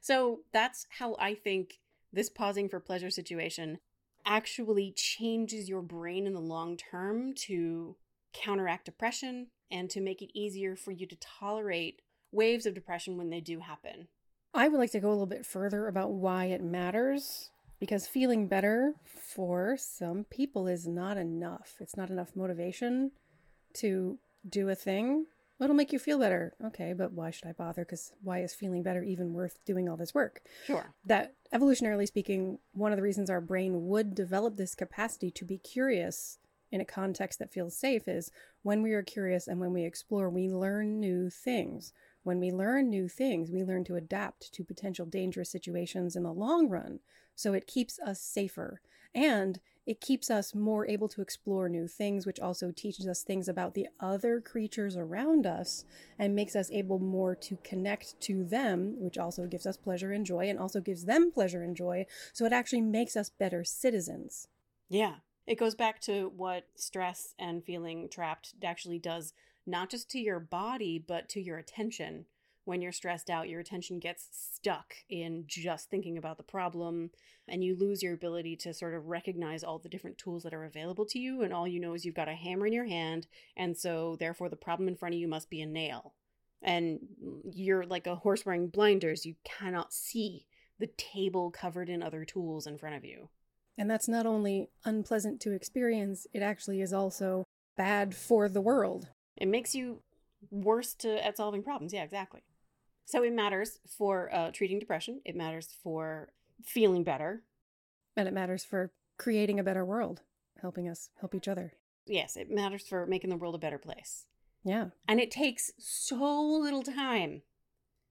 So 0.00 0.40
that's 0.52 0.86
how 0.98 1.16
I 1.18 1.34
think 1.34 1.80
this 2.12 2.30
pausing 2.30 2.68
for 2.68 2.78
pleasure 2.78 3.10
situation 3.10 3.78
actually 4.26 4.92
changes 4.92 5.68
your 5.68 5.82
brain 5.82 6.26
in 6.26 6.34
the 6.34 6.40
long 6.40 6.76
term 6.76 7.34
to 7.34 7.96
counteract 8.34 8.84
depression 8.84 9.46
and 9.70 9.88
to 9.90 10.00
make 10.00 10.20
it 10.20 10.30
easier 10.38 10.76
for 10.76 10.90
you 10.90 11.06
to 11.06 11.16
tolerate 11.16 12.02
waves 12.30 12.66
of 12.66 12.74
depression 12.74 13.16
when 13.16 13.30
they 13.30 13.40
do 13.40 13.60
happen. 13.60 14.08
I 14.52 14.68
would 14.68 14.78
like 14.78 14.92
to 14.92 15.00
go 15.00 15.08
a 15.08 15.10
little 15.10 15.26
bit 15.26 15.46
further 15.46 15.88
about 15.88 16.12
why 16.12 16.46
it 16.46 16.62
matters 16.62 17.50
because 17.80 18.06
feeling 18.06 18.46
better 18.46 18.94
for 19.04 19.76
some 19.78 20.24
people 20.24 20.66
is 20.66 20.86
not 20.86 21.16
enough. 21.16 21.74
It's 21.80 21.96
not 21.96 22.10
enough 22.10 22.36
motivation 22.36 23.12
to 23.74 24.18
do 24.48 24.68
a 24.68 24.74
thing. 24.74 25.26
It'll 25.60 25.74
make 25.74 25.92
you 25.92 25.98
feel 25.98 26.18
better. 26.18 26.54
Okay, 26.64 26.92
but 26.92 27.12
why 27.12 27.30
should 27.30 27.48
I 27.48 27.52
bother? 27.52 27.84
Because 27.84 28.12
why 28.22 28.40
is 28.40 28.54
feeling 28.54 28.82
better 28.82 29.02
even 29.02 29.32
worth 29.32 29.58
doing 29.64 29.88
all 29.88 29.96
this 29.96 30.14
work? 30.14 30.42
Sure. 30.66 30.94
that 31.06 31.34
evolutionarily 31.52 32.06
speaking, 32.06 32.58
one 32.72 32.92
of 32.92 32.96
the 32.96 33.02
reasons 33.02 33.30
our 33.30 33.40
brain 33.40 33.86
would 33.86 34.14
develop 34.14 34.56
this 34.56 34.74
capacity 34.74 35.30
to 35.30 35.44
be 35.44 35.58
curious 35.58 36.38
in 36.74 36.80
a 36.80 36.84
context 36.84 37.38
that 37.38 37.52
feels 37.52 37.76
safe 37.76 38.08
is 38.08 38.32
when 38.62 38.82
we 38.82 38.94
are 38.94 39.02
curious 39.02 39.46
and 39.46 39.60
when 39.60 39.72
we 39.72 39.84
explore, 39.84 40.28
we 40.28 40.48
learn 40.48 40.98
new 40.98 41.30
things. 41.30 41.92
When 42.24 42.40
we 42.40 42.50
learn 42.50 42.90
new 42.90 43.06
things, 43.06 43.52
we 43.52 43.62
learn 43.62 43.84
to 43.84 43.94
adapt 43.94 44.52
to 44.52 44.64
potential 44.64 45.06
dangerous 45.06 45.52
situations 45.52 46.16
in 46.16 46.24
the 46.24 46.32
long 46.32 46.68
run. 46.68 46.98
So 47.36 47.52
it 47.52 47.68
keeps 47.68 48.00
us 48.00 48.20
safer 48.20 48.80
and 49.14 49.60
it 49.86 50.00
keeps 50.00 50.30
us 50.30 50.52
more 50.52 50.84
able 50.88 51.08
to 51.10 51.22
explore 51.22 51.68
new 51.68 51.86
things, 51.86 52.26
which 52.26 52.40
also 52.40 52.72
teaches 52.72 53.06
us 53.06 53.22
things 53.22 53.46
about 53.46 53.74
the 53.74 53.86
other 54.00 54.40
creatures 54.40 54.96
around 54.96 55.46
us 55.46 55.84
and 56.18 56.34
makes 56.34 56.56
us 56.56 56.72
able 56.72 56.98
more 56.98 57.36
to 57.36 57.56
connect 57.62 58.20
to 58.22 58.42
them, 58.42 58.96
which 58.98 59.16
also 59.16 59.46
gives 59.46 59.64
us 59.64 59.76
pleasure 59.76 60.10
and 60.10 60.26
joy 60.26 60.48
and 60.48 60.58
also 60.58 60.80
gives 60.80 61.04
them 61.04 61.30
pleasure 61.30 61.62
and 61.62 61.76
joy. 61.76 62.04
So 62.32 62.44
it 62.46 62.52
actually 62.52 62.80
makes 62.80 63.14
us 63.14 63.30
better 63.30 63.62
citizens. 63.62 64.48
Yeah. 64.88 65.16
It 65.46 65.58
goes 65.58 65.74
back 65.74 66.00
to 66.02 66.32
what 66.34 66.68
stress 66.74 67.34
and 67.38 67.64
feeling 67.64 68.08
trapped 68.08 68.54
actually 68.64 68.98
does, 68.98 69.34
not 69.66 69.90
just 69.90 70.10
to 70.10 70.18
your 70.18 70.40
body, 70.40 70.98
but 70.98 71.28
to 71.30 71.40
your 71.40 71.58
attention. 71.58 72.26
When 72.64 72.80
you're 72.80 72.92
stressed 72.92 73.28
out, 73.28 73.50
your 73.50 73.60
attention 73.60 73.98
gets 73.98 74.26
stuck 74.32 74.94
in 75.10 75.44
just 75.46 75.90
thinking 75.90 76.16
about 76.16 76.38
the 76.38 76.42
problem, 76.42 77.10
and 77.46 77.62
you 77.62 77.76
lose 77.76 78.02
your 78.02 78.14
ability 78.14 78.56
to 78.56 78.72
sort 78.72 78.94
of 78.94 79.06
recognize 79.06 79.62
all 79.62 79.78
the 79.78 79.90
different 79.90 80.16
tools 80.16 80.44
that 80.44 80.54
are 80.54 80.64
available 80.64 81.04
to 81.06 81.18
you. 81.18 81.42
And 81.42 81.52
all 81.52 81.68
you 81.68 81.78
know 81.78 81.92
is 81.92 82.06
you've 82.06 82.14
got 82.14 82.28
a 82.28 82.34
hammer 82.34 82.66
in 82.66 82.72
your 82.72 82.86
hand, 82.86 83.26
and 83.54 83.76
so 83.76 84.16
therefore 84.18 84.48
the 84.48 84.56
problem 84.56 84.88
in 84.88 84.96
front 84.96 85.14
of 85.14 85.20
you 85.20 85.28
must 85.28 85.50
be 85.50 85.60
a 85.60 85.66
nail. 85.66 86.14
And 86.62 87.00
you're 87.52 87.84
like 87.84 88.06
a 88.06 88.16
horse 88.16 88.46
wearing 88.46 88.68
blinders, 88.68 89.26
you 89.26 89.34
cannot 89.44 89.92
see 89.92 90.46
the 90.78 90.86
table 90.86 91.50
covered 91.50 91.90
in 91.90 92.02
other 92.02 92.24
tools 92.24 92.66
in 92.66 92.78
front 92.78 92.96
of 92.96 93.04
you. 93.04 93.28
And 93.76 93.90
that's 93.90 94.08
not 94.08 94.26
only 94.26 94.68
unpleasant 94.84 95.40
to 95.42 95.52
experience, 95.52 96.26
it 96.32 96.42
actually 96.42 96.80
is 96.80 96.92
also 96.92 97.44
bad 97.76 98.14
for 98.14 98.48
the 98.48 98.60
world. 98.60 99.08
It 99.36 99.48
makes 99.48 99.74
you 99.74 100.00
worse 100.50 100.94
to 100.94 101.24
at 101.24 101.36
solving 101.36 101.62
problems. 101.62 101.92
Yeah, 101.92 102.04
exactly. 102.04 102.42
So 103.04 103.22
it 103.22 103.32
matters 103.32 103.80
for 103.98 104.34
uh, 104.34 104.50
treating 104.52 104.78
depression. 104.78 105.20
It 105.24 105.36
matters 105.36 105.68
for 105.82 106.28
feeling 106.64 107.04
better. 107.04 107.42
And 108.16 108.28
it 108.28 108.34
matters 108.34 108.64
for 108.64 108.92
creating 109.18 109.58
a 109.58 109.64
better 109.64 109.84
world, 109.84 110.22
helping 110.62 110.88
us 110.88 111.10
help 111.20 111.34
each 111.34 111.48
other. 111.48 111.72
Yes, 112.06 112.36
it 112.36 112.50
matters 112.50 112.86
for 112.86 113.06
making 113.06 113.30
the 113.30 113.36
world 113.36 113.54
a 113.54 113.58
better 113.58 113.78
place. 113.78 114.26
Yeah. 114.64 114.86
And 115.08 115.20
it 115.20 115.30
takes 115.30 115.72
so 115.78 116.40
little 116.42 116.82
time. 116.82 117.42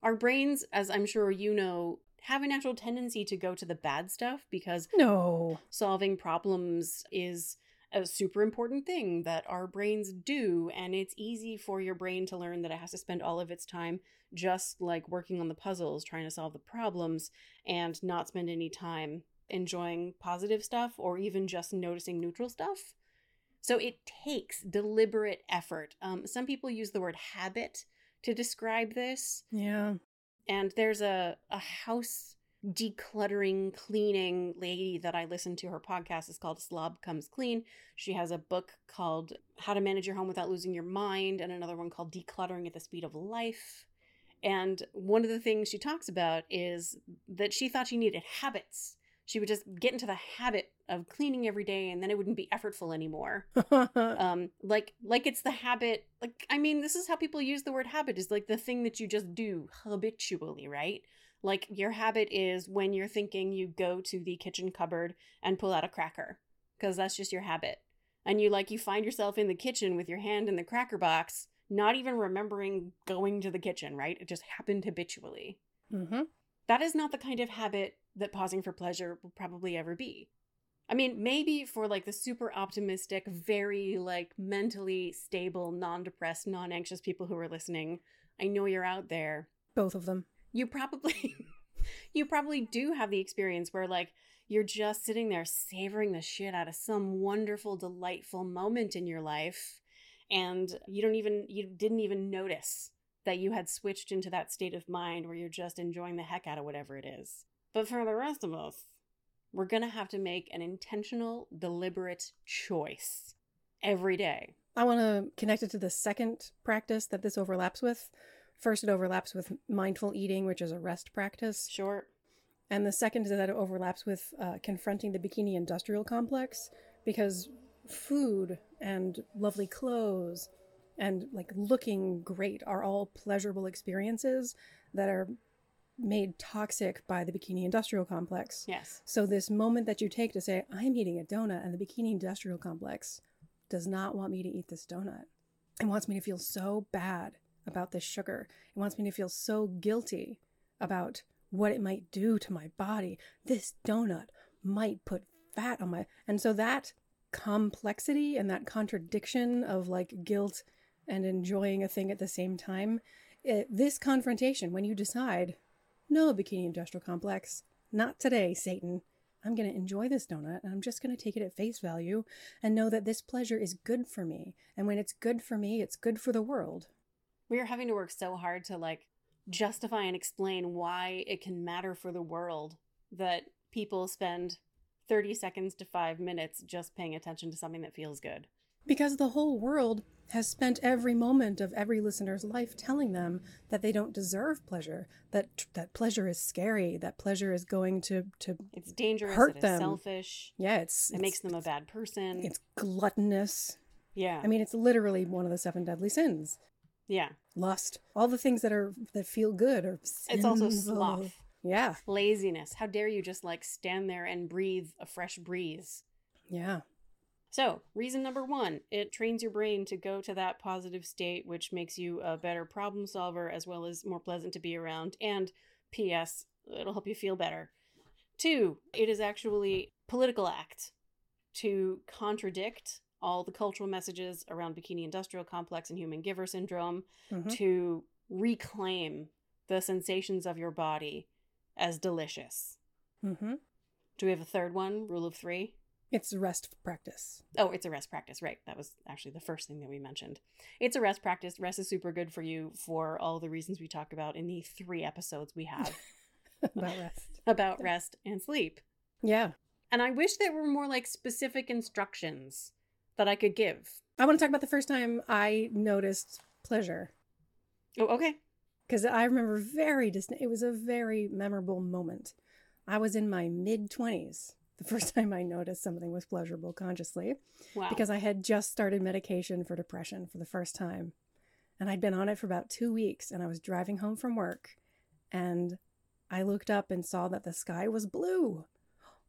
Our 0.02 0.15
brains, 0.15 0.65
as 0.71 0.89
I'm 0.89 1.06
sure 1.06 1.32
you 1.32 1.54
know, 1.54 1.99
have 2.23 2.41
a 2.43 2.47
natural 2.47 2.75
tendency 2.75 3.25
to 3.25 3.38
go 3.38 3.55
to 3.55 3.65
the 3.65 3.75
bad 3.75 4.12
stuff 4.12 4.45
because 4.49 4.88
No. 4.95 5.59
solving 5.69 6.17
problems 6.17 7.03
is 7.12 7.57
a 7.91 8.05
super 8.05 8.41
important 8.41 8.86
thing 8.86 9.23
that 9.23 9.45
our 9.47 9.67
brains 9.67 10.12
do 10.12 10.71
and 10.75 10.95
it's 10.95 11.13
easy 11.17 11.57
for 11.57 11.79
your 11.79 11.95
brain 11.95 12.25
to 12.27 12.38
learn 12.38 12.62
that 12.63 12.71
it 12.71 12.79
has 12.79 12.91
to 12.91 12.97
spend 12.97 13.21
all 13.21 13.39
of 13.39 13.51
its 13.51 13.65
time 13.65 13.99
just 14.33 14.81
like 14.81 15.07
working 15.07 15.39
on 15.39 15.47
the 15.47 15.53
puzzles 15.53 16.03
trying 16.03 16.23
to 16.23 16.31
solve 16.31 16.53
the 16.53 16.59
problems 16.59 17.29
and 17.67 18.01
not 18.01 18.27
spend 18.27 18.49
any 18.49 18.69
time 18.69 19.21
enjoying 19.49 20.13
positive 20.19 20.63
stuff 20.63 20.93
or 20.97 21.17
even 21.19 21.47
just 21.47 21.71
noticing 21.73 22.19
neutral 22.19 22.49
stuff. 22.49 22.95
So 23.62 23.77
it 23.77 23.99
takes 24.25 24.62
deliberate 24.62 25.43
effort. 25.49 25.95
Um, 26.01 26.25
some 26.25 26.45
people 26.47 26.69
use 26.69 26.91
the 26.91 27.01
word 27.01 27.15
habit 27.33 27.86
to 28.23 28.33
describe 28.33 28.95
this. 28.95 29.43
Yeah. 29.51 29.95
And 30.47 30.73
there's 30.75 31.01
a, 31.01 31.38
a 31.49 31.58
house 31.58 32.36
decluttering, 32.65 33.75
cleaning 33.75 34.53
lady 34.58 34.97
that 34.99 35.15
I 35.15 35.25
listen 35.25 35.56
to. 35.58 35.67
Her 35.67 35.79
podcast 35.79 36.29
is 36.29 36.38
called 36.38 36.62
Slob 36.62 37.01
Comes 37.01 37.27
Clean. 37.27 37.63
She 37.95 38.13
has 38.13 38.32
a 38.32 38.38
book 38.38 38.71
called 38.88 39.34
How 39.60 39.73
to 39.73 39.82
Manage 39.82 40.08
Your 40.08 40.15
Home 40.15 40.27
Without 40.27 40.49
Losing 40.49 40.73
Your 40.73 40.84
Mind, 40.84 41.41
and 41.41 41.51
another 41.51 41.75
one 41.75 41.89
called 41.89 42.13
Decluttering 42.13 42.65
at 42.65 42.73
the 42.73 42.79
Speed 42.79 43.03
of 43.03 43.15
Life. 43.15 43.86
And 44.43 44.82
one 44.91 45.23
of 45.23 45.29
the 45.29 45.39
things 45.39 45.69
she 45.69 45.77
talks 45.77 46.10
about 46.10 46.43
is 46.49 46.97
that 47.27 47.53
she 47.53 47.69
thought 47.69 47.88
she 47.88 47.97
needed 47.97 48.23
habits. 48.41 48.95
She 49.25 49.39
would 49.39 49.47
just 49.47 49.63
get 49.79 49.93
into 49.93 50.05
the 50.05 50.17
habit 50.38 50.71
of 50.89 51.07
cleaning 51.07 51.47
every 51.47 51.63
day 51.63 51.89
and 51.89 52.03
then 52.03 52.12
it 52.12 52.17
wouldn't 52.17 52.36
be 52.36 52.49
effortful 52.53 52.93
anymore. 52.93 53.47
um 53.95 54.49
like 54.62 54.93
like 55.03 55.25
it's 55.25 55.41
the 55.41 55.51
habit 55.51 56.05
like 56.21 56.45
I 56.49 56.57
mean 56.57 56.81
this 56.81 56.95
is 56.95 57.07
how 57.07 57.15
people 57.15 57.41
use 57.41 57.63
the 57.63 57.71
word 57.71 57.88
habit 57.88 58.17
is 58.17 58.29
like 58.29 58.47
the 58.47 58.57
thing 58.57 58.83
that 58.83 58.99
you 58.99 59.07
just 59.07 59.33
do 59.33 59.69
habitually, 59.83 60.67
right? 60.67 61.01
Like 61.41 61.67
your 61.69 61.91
habit 61.91 62.29
is 62.31 62.69
when 62.69 62.93
you're 62.93 63.07
thinking 63.07 63.51
you 63.51 63.67
go 63.67 64.01
to 64.01 64.19
the 64.19 64.38
kitchen 64.38 64.71
cupboard 64.71 65.15
and 65.41 65.59
pull 65.59 65.73
out 65.73 65.83
a 65.83 65.89
cracker 65.89 66.39
because 66.77 66.97
that's 66.97 67.15
just 67.15 67.31
your 67.31 67.41
habit. 67.41 67.79
And 68.25 68.39
you 68.39 68.49
like 68.49 68.71
you 68.71 68.79
find 68.79 69.03
yourself 69.03 69.38
in 69.38 69.47
the 69.47 69.55
kitchen 69.55 69.95
with 69.95 70.07
your 70.07 70.19
hand 70.19 70.47
in 70.47 70.55
the 70.55 70.63
cracker 70.63 70.97
box, 70.97 71.47
not 71.69 71.95
even 71.95 72.15
remembering 72.15 72.93
going 73.05 73.41
to 73.41 73.51
the 73.51 73.59
kitchen, 73.59 73.97
right? 73.97 74.17
It 74.19 74.27
just 74.29 74.43
happened 74.57 74.86
habitually. 74.86 75.57
mm-hmm. 75.93 76.21
That 76.67 76.82
is 76.82 76.95
not 76.95 77.12
the 77.12 77.17
kind 77.17 77.39
of 77.39 77.49
habit 77.49 77.97
that 78.15 78.32
pausing 78.32 78.62
for 78.62 78.71
pleasure 78.71 79.19
will 79.21 79.34
probably 79.36 79.76
ever 79.76 79.95
be. 79.95 80.30
I 80.89 80.95
mean, 80.95 81.23
maybe 81.23 81.65
for 81.65 81.88
like 81.88 82.06
the 82.06 82.12
super 82.12 82.54
optimistic, 82.54 83.26
very 83.28 83.97
like 83.97 84.34
mentally 84.38 85.13
stable, 85.13 85.71
non 85.71 86.04
depressed, 86.04 86.47
non 86.47 86.71
anxious 86.71 87.02
people 87.02 87.26
who 87.26 87.38
are 87.38 87.49
listening, 87.49 87.99
I 88.39 88.47
know 88.47 88.65
you're 88.65 88.86
out 88.86 89.10
there. 89.10 89.49
Both 89.76 89.95
of 89.95 90.06
them. 90.06 90.26
You 90.52 90.67
probably, 90.67 91.36
you 92.13 92.26
probably 92.26 92.62
do 92.62 92.93
have 92.93 93.10
the 93.10 93.19
experience 93.19 93.71
where 93.71 93.88
like 93.88 94.10
you're 94.47 94.63
just 94.63 95.06
sitting 95.06 95.30
there 95.30 95.45
savoring 95.45 96.12
the 96.12 96.21
shit 96.21 96.54
out 96.54 96.67
of 96.67 96.76
some 96.76 97.21
wonderful, 97.21 97.78
delightful 97.78 98.43
moment 98.43 98.95
in 98.95 99.08
your 99.08 99.21
life. 99.21 99.80
And 100.30 100.69
you 100.88 101.02
don't 101.02 101.15
even, 101.15 101.45
you 101.47 101.65
didn't 101.65 102.02
even 102.02 102.30
notice 102.30 102.91
that 103.25 103.39
you 103.39 103.51
had 103.51 103.69
switched 103.69 104.12
into 104.12 104.29
that 104.29 104.51
state 104.51 104.73
of 104.73 104.89
mind 104.89 105.25
where 105.25 105.36
you're 105.36 105.49
just 105.49 105.79
enjoying 105.79 106.15
the 106.15 106.23
heck 106.23 106.47
out 106.47 106.57
of 106.57 106.65
whatever 106.65 106.97
it 106.97 107.05
is. 107.05 107.45
But 107.73 107.88
for 107.88 108.03
the 108.05 108.15
rest 108.15 108.43
of 108.43 108.53
us, 108.53 108.88
we're 109.51 109.65
going 109.65 109.83
to 109.83 109.89
have 109.89 110.09
to 110.09 110.19
make 110.19 110.49
an 110.51 110.62
intentional, 110.62 111.47
deliberate 111.57 112.31
choice 112.45 113.36
every 113.81 114.17
day. 114.17 114.55
I 114.75 114.83
want 114.83 114.99
to 114.99 115.31
connect 115.38 115.63
it 115.63 115.71
to 115.71 115.77
the 115.77 115.89
second 115.89 116.51
practice 116.63 117.05
that 117.07 117.21
this 117.21 117.38
overlaps 117.38 117.81
with. 117.81 118.09
First, 118.59 118.83
it 118.83 118.89
overlaps 118.89 119.33
with 119.33 119.51
mindful 119.69 120.13
eating, 120.15 120.45
which 120.45 120.62
is 120.62 120.71
a 120.71 120.79
rest 120.79 121.13
practice. 121.13 121.67
Sure. 121.69 122.07
And 122.69 122.86
the 122.86 122.91
second 122.91 123.25
is 123.25 123.29
that 123.29 123.49
it 123.49 123.55
overlaps 123.55 124.05
with 124.05 124.33
uh, 124.41 124.53
confronting 124.63 125.12
the 125.12 125.19
bikini 125.19 125.55
industrial 125.55 126.03
complex 126.03 126.69
because 127.05 127.49
food 127.88 128.57
and 128.81 129.19
lovely 129.36 129.67
clothes 129.67 130.49
and 130.97 131.25
like 131.34 131.51
looking 131.56 132.21
great 132.21 132.62
are 132.67 132.84
all 132.84 133.08
pleasurable 133.08 133.65
experiences 133.65 134.56
that 134.93 135.10
are 135.10 135.27
made 135.97 136.38
toxic 136.39 137.06
by 137.08 137.23
the 137.23 137.32
bikini 137.32 137.65
industrial 137.65 138.06
complex. 138.06 138.65
Yes. 138.67 139.01
So, 139.06 139.25
this 139.25 139.49
moment 139.49 139.86
that 139.86 140.01
you 140.01 140.10
take 140.10 140.34
to 140.34 140.41
say, 140.41 140.63
I'm 140.71 140.95
eating 140.95 141.19
a 141.19 141.23
donut, 141.23 141.63
and 141.63 141.73
the 141.73 141.84
bikini 141.84 142.12
industrial 142.12 142.58
complex 142.58 143.21
does 143.69 143.88
not 143.88 144.15
want 144.15 144.32
me 144.32 144.43
to 144.43 144.49
eat 144.49 144.67
this 144.67 144.86
donut. 144.86 145.23
It 145.82 145.86
wants 145.86 146.08
me 146.08 146.15
to 146.15 146.21
feel 146.21 146.38
so 146.38 146.86
bad 146.91 147.38
about 147.65 147.91
this 147.91 148.03
sugar. 148.03 148.47
It 148.75 148.79
wants 148.79 148.97
me 148.97 149.06
to 149.06 149.12
feel 149.12 149.29
so 149.29 149.67
guilty 149.67 150.39
about 150.79 151.23
what 151.49 151.71
it 151.71 151.82
might 151.82 152.12
do 152.12 152.38
to 152.39 152.53
my 152.53 152.69
body. 152.77 153.17
This 153.45 153.73
donut 153.88 154.27
might 154.63 155.06
put 155.06 155.23
fat 155.56 155.82
on 155.82 155.89
my. 155.89 156.06
And 156.27 156.41
so, 156.41 156.53
that 156.53 156.93
complexity 157.32 158.38
and 158.38 158.49
that 158.49 158.65
contradiction 158.65 159.63
of 159.63 159.88
like 159.88 160.23
guilt 160.23 160.63
and 161.07 161.25
enjoying 161.25 161.83
a 161.83 161.87
thing 161.87 162.11
at 162.11 162.19
the 162.19 162.27
same 162.27 162.57
time, 162.57 162.99
it, 163.43 163.67
this 163.69 163.97
confrontation, 163.97 164.71
when 164.71 164.85
you 164.85 164.95
decide, 164.95 165.55
no, 166.09 166.33
Bikini 166.33 166.65
Industrial 166.65 167.03
Complex, 167.03 167.63
not 167.91 168.19
today, 168.19 168.53
Satan. 168.53 169.01
I'm 169.45 169.55
going 169.55 169.69
to 169.69 169.75
enjoy 169.75 170.07
this 170.07 170.25
donut 170.25 170.61
and 170.63 170.71
I'm 170.71 170.81
just 170.81 171.03
going 171.03 171.15
to 171.15 171.21
take 171.21 171.35
it 171.35 171.43
at 171.43 171.55
face 171.55 171.79
value 171.79 172.23
and 172.61 172.73
know 172.73 172.89
that 172.89 173.03
this 173.03 173.21
pleasure 173.21 173.57
is 173.57 173.73
good 173.73 174.07
for 174.07 174.23
me. 174.23 174.55
And 174.77 174.87
when 174.87 174.97
it's 174.97 175.11
good 175.11 175.41
for 175.41 175.57
me, 175.57 175.81
it's 175.81 175.97
good 175.97 176.21
for 176.21 176.31
the 176.31 176.41
world. 176.41 176.87
We 177.49 177.59
are 177.59 177.65
having 177.65 177.87
to 177.89 177.93
work 177.93 178.09
so 178.09 178.37
hard 178.37 178.63
to 178.65 178.77
like 178.77 179.05
justify 179.49 180.03
and 180.03 180.15
explain 180.15 180.73
why 180.73 181.25
it 181.27 181.41
can 181.41 181.65
matter 181.65 181.93
for 181.93 182.11
the 182.11 182.21
world 182.21 182.77
that 183.11 183.43
people 183.71 184.07
spend 184.07 184.57
30 185.09 185.33
seconds 185.33 185.75
to 185.75 185.85
five 185.85 186.19
minutes 186.19 186.61
just 186.61 186.95
paying 186.95 187.13
attention 187.13 187.51
to 187.51 187.57
something 187.57 187.81
that 187.81 187.93
feels 187.93 188.19
good. 188.19 188.47
Because 188.85 189.17
the 189.17 189.29
whole 189.29 189.59
world 189.59 190.03
has 190.29 190.47
spent 190.47 190.79
every 190.81 191.13
moment 191.13 191.62
of 191.62 191.71
every 191.73 192.01
listener's 192.01 192.43
life 192.43 192.75
telling 192.75 193.12
them 193.12 193.41
that 193.69 193.81
they 193.81 193.91
don't 193.91 194.13
deserve 194.13 194.65
pleasure, 194.65 195.07
that 195.31 195.47
that 195.73 195.93
pleasure 195.93 196.27
is 196.27 196.39
scary, 196.39 196.97
that 196.97 197.17
pleasure 197.17 197.53
is 197.53 197.65
going 197.65 198.01
to 198.01 198.25
to 198.39 198.57
It's 198.73 198.91
dangerous, 198.91 199.36
Hurt 199.36 199.57
it 199.57 199.62
them. 199.62 199.79
selfish, 199.79 200.53
yeah, 200.57 200.77
it's 200.77 201.12
it 201.12 201.15
it's, 201.15 201.21
makes 201.21 201.39
them 201.39 201.53
a 201.53 201.62
bad 201.62 201.88
person. 201.88 202.41
it's 202.43 202.59
gluttonous. 202.75 203.77
yeah. 204.15 204.41
I 204.43 204.47
mean, 204.47 204.62
it's 204.62 204.73
literally 204.73 205.25
one 205.25 205.45
of 205.45 205.51
the 205.51 205.57
seven 205.57 205.83
deadly 205.83 206.09
sins. 206.09 206.57
yeah. 207.07 207.29
Lust, 207.55 207.99
all 208.15 208.27
the 208.27 208.38
things 208.39 208.62
that 208.63 208.73
are 208.73 208.93
that 209.13 209.27
feel 209.27 209.51
good 209.51 209.86
are. 209.86 209.99
It's 210.29 210.43
also 210.45 210.69
sloth. 210.71 211.33
Yeah, 211.65 211.95
Laziness. 212.07 212.73
How 212.73 212.88
dare 212.88 213.07
you 213.07 213.21
just 213.21 213.43
like 213.43 213.63
stand 213.63 214.09
there 214.09 214.25
and 214.25 214.49
breathe 214.49 214.89
a 214.99 215.05
fresh 215.05 215.38
breeze? 215.38 216.03
yeah. 216.49 216.81
So, 217.53 217.83
reason 217.93 218.23
number 218.23 218.43
one, 218.43 218.79
it 218.89 219.11
trains 219.11 219.43
your 219.43 219.51
brain 219.51 219.85
to 219.85 219.95
go 219.95 220.21
to 220.21 220.33
that 220.33 220.57
positive 220.57 221.05
state, 221.05 221.45
which 221.45 221.71
makes 221.71 221.99
you 221.99 222.19
a 222.21 222.35
better 222.35 222.65
problem 222.65 223.05
solver 223.05 223.47
as 223.47 223.67
well 223.67 223.85
as 223.85 224.03
more 224.03 224.19
pleasant 224.19 224.53
to 224.53 224.59
be 224.59 224.75
around. 224.75 225.17
And 225.21 225.51
P.S., 225.91 226.47
it'll 226.75 226.93
help 226.93 227.05
you 227.05 227.13
feel 227.13 227.35
better. 227.35 227.69
Two, 228.39 228.79
it 228.91 229.07
is 229.07 229.19
actually 229.19 229.91
political 230.07 230.47
act 230.47 230.93
to 231.61 231.99
contradict 232.07 233.01
all 233.21 233.43
the 233.43 233.51
cultural 233.51 233.87
messages 233.87 234.43
around 234.49 234.75
bikini 234.75 235.03
industrial 235.03 235.45
complex 235.45 235.91
and 235.91 235.99
human 235.99 236.21
giver 236.21 236.47
syndrome, 236.47 237.03
Mhm. 237.31 237.51
to 237.57 238.03
reclaim 238.31 239.29
the 239.67 239.79
sensations 239.79 240.47
of 240.47 240.57
your 240.57 240.71
body 240.71 241.27
as 241.77 241.99
delicious. 241.99 242.79
hmm 243.21 243.57
Do 244.17 244.25
we 244.25 244.31
have 244.31 244.41
a 244.41 244.45
third 244.45 244.73
one? 244.73 245.07
Rule 245.07 245.27
of 245.27 245.35
three? 245.35 245.75
It's 246.13 246.32
rest 246.32 246.76
practice. 246.84 247.41
Oh, 247.58 247.71
it's 247.71 247.88
a 247.88 247.89
rest 247.89 248.12
practice, 248.12 248.43
right? 248.43 248.60
That 248.67 248.78
was 248.78 248.91
actually 249.10 249.32
the 249.32 249.39
first 249.39 249.67
thing 249.67 249.80
that 249.80 249.89
we 249.89 249.97
mentioned. 249.97 250.41
It's 250.80 250.95
a 250.95 251.02
rest 251.02 251.23
practice. 251.23 251.60
Rest 251.60 251.80
is 251.80 251.89
super 251.89 252.12
good 252.12 252.32
for 252.32 252.43
you 252.43 252.71
for 252.76 253.17
all 253.19 253.39
the 253.39 253.49
reasons 253.49 253.82
we 253.82 253.88
talked 253.88 254.13
about 254.13 254.36
in 254.36 254.45
the 254.45 254.62
three 254.62 255.04
episodes 255.04 255.56
we 255.56 255.65
have 255.65 255.91
about 256.76 256.99
rest. 256.99 257.26
about 257.47 257.82
rest 257.82 258.15
and 258.23 258.39
sleep. 258.39 258.80
Yeah. 259.23 259.54
And 259.91 260.04
I 260.04 260.12
wish 260.12 260.38
there 260.38 260.54
were 260.54 260.67
more 260.67 260.88
like 260.88 261.08
specific 261.08 261.71
instructions 261.71 262.73
that 263.17 263.28
I 263.28 263.36
could 263.36 263.56
give. 263.56 263.89
I 264.19 264.28
want 264.28 264.38
to 264.38 264.45
talk 264.45 264.49
about 264.49 264.62
the 264.62 264.67
first 264.67 264.88
time 264.88 265.19
I 265.28 265.69
noticed 265.73 266.41
pleasure 266.63 267.10
Oh, 267.99 268.06
okay. 268.06 268.36
because 268.88 269.04
I 269.04 269.23
remember 269.23 269.60
very 269.60 270.12
distinct. 270.12 270.43
It 270.43 270.49
was 270.49 270.62
a 270.62 270.71
very 270.71 271.28
memorable 271.34 271.80
moment. 271.82 272.36
I 272.88 272.99
was 272.99 273.15
in 273.15 273.32
my 273.32 273.49
mid 273.49 273.89
20s 273.89 274.54
the 274.84 274.89
first 274.89 275.15
time 275.15 275.34
I 275.34 275.43
noticed 275.43 275.84
something 275.84 276.12
was 276.12 276.26
pleasurable 276.26 276.74
consciously 276.74 277.36
Wow. 277.76 277.89
because 277.89 278.10
I 278.10 278.17
had 278.17 278.43
just 278.43 278.72
started 278.72 279.02
medication 279.02 279.63
for 279.63 279.76
depression 279.76 280.28
for 280.28 280.38
the 280.38 280.46
first 280.46 280.76
time. 280.76 281.13
And 281.80 281.89
I'd 281.89 282.02
been 282.02 282.13
on 282.13 282.30
it 282.30 282.38
for 282.38 282.46
about 282.46 282.69
two 282.69 282.93
weeks 282.93 283.32
and 283.32 283.41
I 283.41 283.48
was 283.48 283.60
driving 283.60 283.98
home 283.98 284.15
from 284.15 284.36
work 284.36 284.78
and 285.32 285.78
I 286.30 286.43
looked 286.43 286.69
up 286.69 286.91
and 286.91 287.06
saw 287.06 287.28
that 287.30 287.43
the 287.43 287.54
sky 287.54 287.88
was 287.88 288.06
blue. 288.06 288.65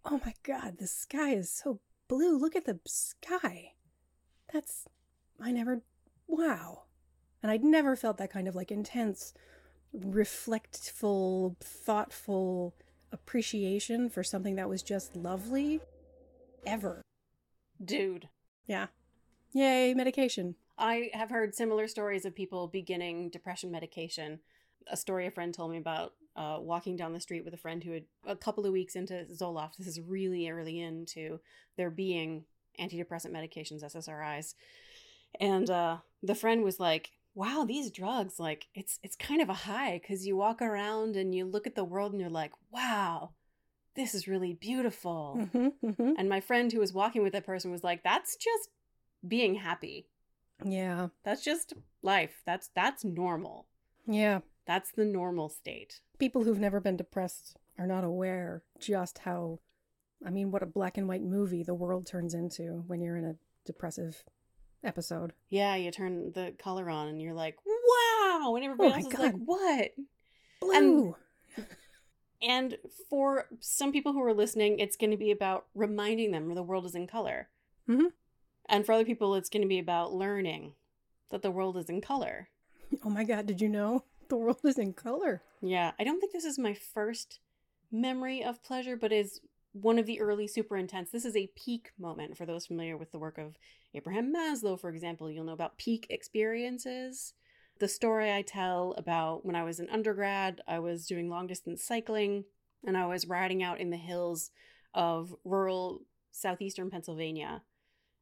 Oh 0.04 0.20
my 0.24 0.34
God, 0.42 0.76
the 0.78 0.86
sky 0.86 1.30
is 1.30 1.50
so 1.50 1.80
blue. 2.08 2.36
Look 2.38 2.54
at 2.54 2.66
the 2.66 2.78
sky. 2.86 3.72
That's, 4.52 4.86
I 5.40 5.50
never, 5.50 5.82
wow. 6.26 6.82
And 7.42 7.50
I'd 7.50 7.64
never 7.64 7.96
felt 7.96 8.18
that 8.18 8.30
kind 8.32 8.46
of 8.48 8.54
like 8.54 8.70
intense, 8.70 9.32
reflectful, 9.96 11.56
thoughtful 11.60 12.74
appreciation 13.14 14.10
for 14.10 14.22
something 14.22 14.56
that 14.56 14.68
was 14.68 14.82
just 14.82 15.16
lovely 15.16 15.80
ever. 16.66 17.00
Dude, 17.82 18.28
Yeah. 18.66 18.88
Yay, 19.52 19.94
medication. 19.94 20.56
I 20.76 21.10
have 21.14 21.30
heard 21.30 21.54
similar 21.54 21.86
stories 21.86 22.24
of 22.24 22.34
people 22.34 22.66
beginning 22.66 23.30
depression 23.30 23.70
medication. 23.70 24.40
a 24.88 24.96
story 24.96 25.26
a 25.26 25.30
friend 25.30 25.54
told 25.54 25.70
me 25.70 25.78
about 25.78 26.12
uh, 26.36 26.58
walking 26.60 26.96
down 26.96 27.12
the 27.12 27.20
street 27.20 27.44
with 27.44 27.54
a 27.54 27.58
friend 27.58 27.82
who 27.82 27.92
had 27.92 28.04
a 28.26 28.36
couple 28.36 28.66
of 28.66 28.72
weeks 28.72 28.96
into 28.96 29.24
Zoloft. 29.32 29.76
This 29.76 29.86
is 29.86 30.00
really 30.00 30.50
early 30.50 30.80
into 30.80 31.38
there 31.76 31.90
being 31.90 32.44
antidepressant 32.80 33.30
medications, 33.30 33.84
SSRIs. 33.84 34.54
And 35.40 35.70
uh, 35.70 35.98
the 36.22 36.34
friend 36.34 36.64
was 36.64 36.80
like, 36.80 37.12
wow, 37.34 37.64
these 37.66 37.90
drugs, 37.90 38.38
like 38.38 38.68
it's 38.74 38.98
it's 39.02 39.16
kind 39.16 39.42
of 39.42 39.48
a 39.48 39.54
high 39.54 40.00
because 40.00 40.26
you 40.26 40.36
walk 40.36 40.62
around 40.62 41.16
and 41.16 41.34
you 41.34 41.44
look 41.44 41.66
at 41.66 41.74
the 41.74 41.84
world 41.84 42.12
and 42.12 42.20
you're 42.20 42.30
like, 42.30 42.52
wow, 42.70 43.30
this 43.94 44.14
is 44.14 44.28
really 44.28 44.52
beautiful. 44.52 45.36
Mm-hmm, 45.40 45.86
mm-hmm. 45.86 46.12
And 46.16 46.28
my 46.28 46.40
friend 46.40 46.72
who 46.72 46.80
was 46.80 46.92
walking 46.92 47.22
with 47.22 47.32
that 47.32 47.46
person 47.46 47.70
was 47.70 47.84
like, 47.84 48.02
that's 48.02 48.36
just 48.36 48.70
being 49.26 49.56
happy. 49.56 50.06
Yeah. 50.64 51.08
That's 51.24 51.42
just 51.42 51.74
life. 52.02 52.42
That's 52.46 52.70
that's 52.74 53.04
normal. 53.04 53.66
Yeah. 54.06 54.40
That's 54.66 54.92
the 54.92 55.04
normal 55.04 55.48
state. 55.48 56.00
People 56.18 56.44
who've 56.44 56.58
never 56.58 56.80
been 56.80 56.96
depressed 56.96 57.56
are 57.78 57.86
not 57.86 58.04
aware 58.04 58.62
just 58.78 59.18
how, 59.18 59.58
I 60.24 60.30
mean, 60.30 60.50
what 60.50 60.62
a 60.62 60.66
black 60.66 60.96
and 60.96 61.08
white 61.08 61.22
movie 61.22 61.62
the 61.62 61.74
world 61.74 62.06
turns 62.06 62.34
into 62.34 62.84
when 62.86 63.00
you're 63.00 63.16
in 63.16 63.24
a 63.24 63.36
depressive 63.66 64.24
episode. 64.84 65.32
Yeah, 65.48 65.74
you 65.76 65.90
turn 65.90 66.32
the 66.32 66.54
color 66.58 66.88
on 66.90 67.08
and 67.08 67.20
you're 67.20 67.34
like, 67.34 67.56
wow. 67.66 68.54
And 68.54 68.64
everybody 68.64 68.90
Oh 68.90 68.94
else 68.94 69.06
is 69.06 69.18
like, 69.18 69.34
what? 69.44 69.90
Blue. 70.60 71.16
And 72.42 72.76
for 73.08 73.46
some 73.60 73.92
people 73.92 74.12
who 74.12 74.22
are 74.22 74.34
listening, 74.34 74.78
it's 74.78 74.96
going 74.96 75.10
to 75.12 75.16
be 75.16 75.30
about 75.30 75.66
reminding 75.74 76.30
them 76.32 76.54
the 76.54 76.62
world 76.62 76.84
is 76.84 76.94
in 76.94 77.06
color. 77.06 77.48
Mhm. 77.88 78.12
And 78.68 78.84
for 78.84 78.92
other 78.92 79.04
people, 79.04 79.34
it's 79.34 79.48
going 79.48 79.62
to 79.62 79.68
be 79.68 79.78
about 79.78 80.12
learning 80.12 80.74
that 81.30 81.42
the 81.42 81.50
world 81.50 81.76
is 81.76 81.88
in 81.88 82.00
color. 82.00 82.48
oh 83.02 83.08
my 83.10 83.24
God, 83.24 83.46
did 83.46 83.60
you 83.60 83.68
know 83.68 84.04
the 84.28 84.36
world 84.36 84.60
is 84.64 84.78
in 84.78 84.92
color? 84.92 85.42
Yeah, 85.62 85.92
I 85.98 86.04
don't 86.04 86.20
think 86.20 86.32
this 86.32 86.44
is 86.44 86.58
my 86.58 86.74
first 86.74 87.40
memory 87.90 88.42
of 88.44 88.62
pleasure, 88.62 88.96
but 88.96 89.12
is 89.12 89.40
one 89.74 89.98
of 89.98 90.06
the 90.06 90.20
early 90.20 90.46
super 90.46 90.76
intense. 90.76 91.10
This 91.10 91.24
is 91.24 91.36
a 91.36 91.50
peak 91.56 91.90
moment 91.98 92.36
for 92.36 92.46
those 92.46 92.66
familiar 92.66 92.96
with 92.96 93.10
the 93.10 93.18
work 93.18 93.38
of 93.38 93.58
Abraham 93.92 94.32
Maslow, 94.32 94.78
for 94.80 94.88
example. 94.88 95.28
You'll 95.28 95.44
know 95.44 95.52
about 95.52 95.78
peak 95.78 96.06
experiences. 96.10 97.34
The 97.80 97.88
story 97.88 98.32
I 98.32 98.42
tell 98.42 98.94
about 98.96 99.44
when 99.44 99.56
I 99.56 99.64
was 99.64 99.80
an 99.80 99.90
undergrad, 99.90 100.60
I 100.68 100.78
was 100.78 101.06
doing 101.06 101.28
long 101.28 101.48
distance 101.48 101.82
cycling 101.82 102.44
and 102.86 102.96
I 102.96 103.06
was 103.06 103.26
riding 103.26 103.64
out 103.64 103.80
in 103.80 103.90
the 103.90 103.96
hills 103.96 104.52
of 104.94 105.34
rural 105.44 106.02
southeastern 106.30 106.88
Pennsylvania. 106.88 107.62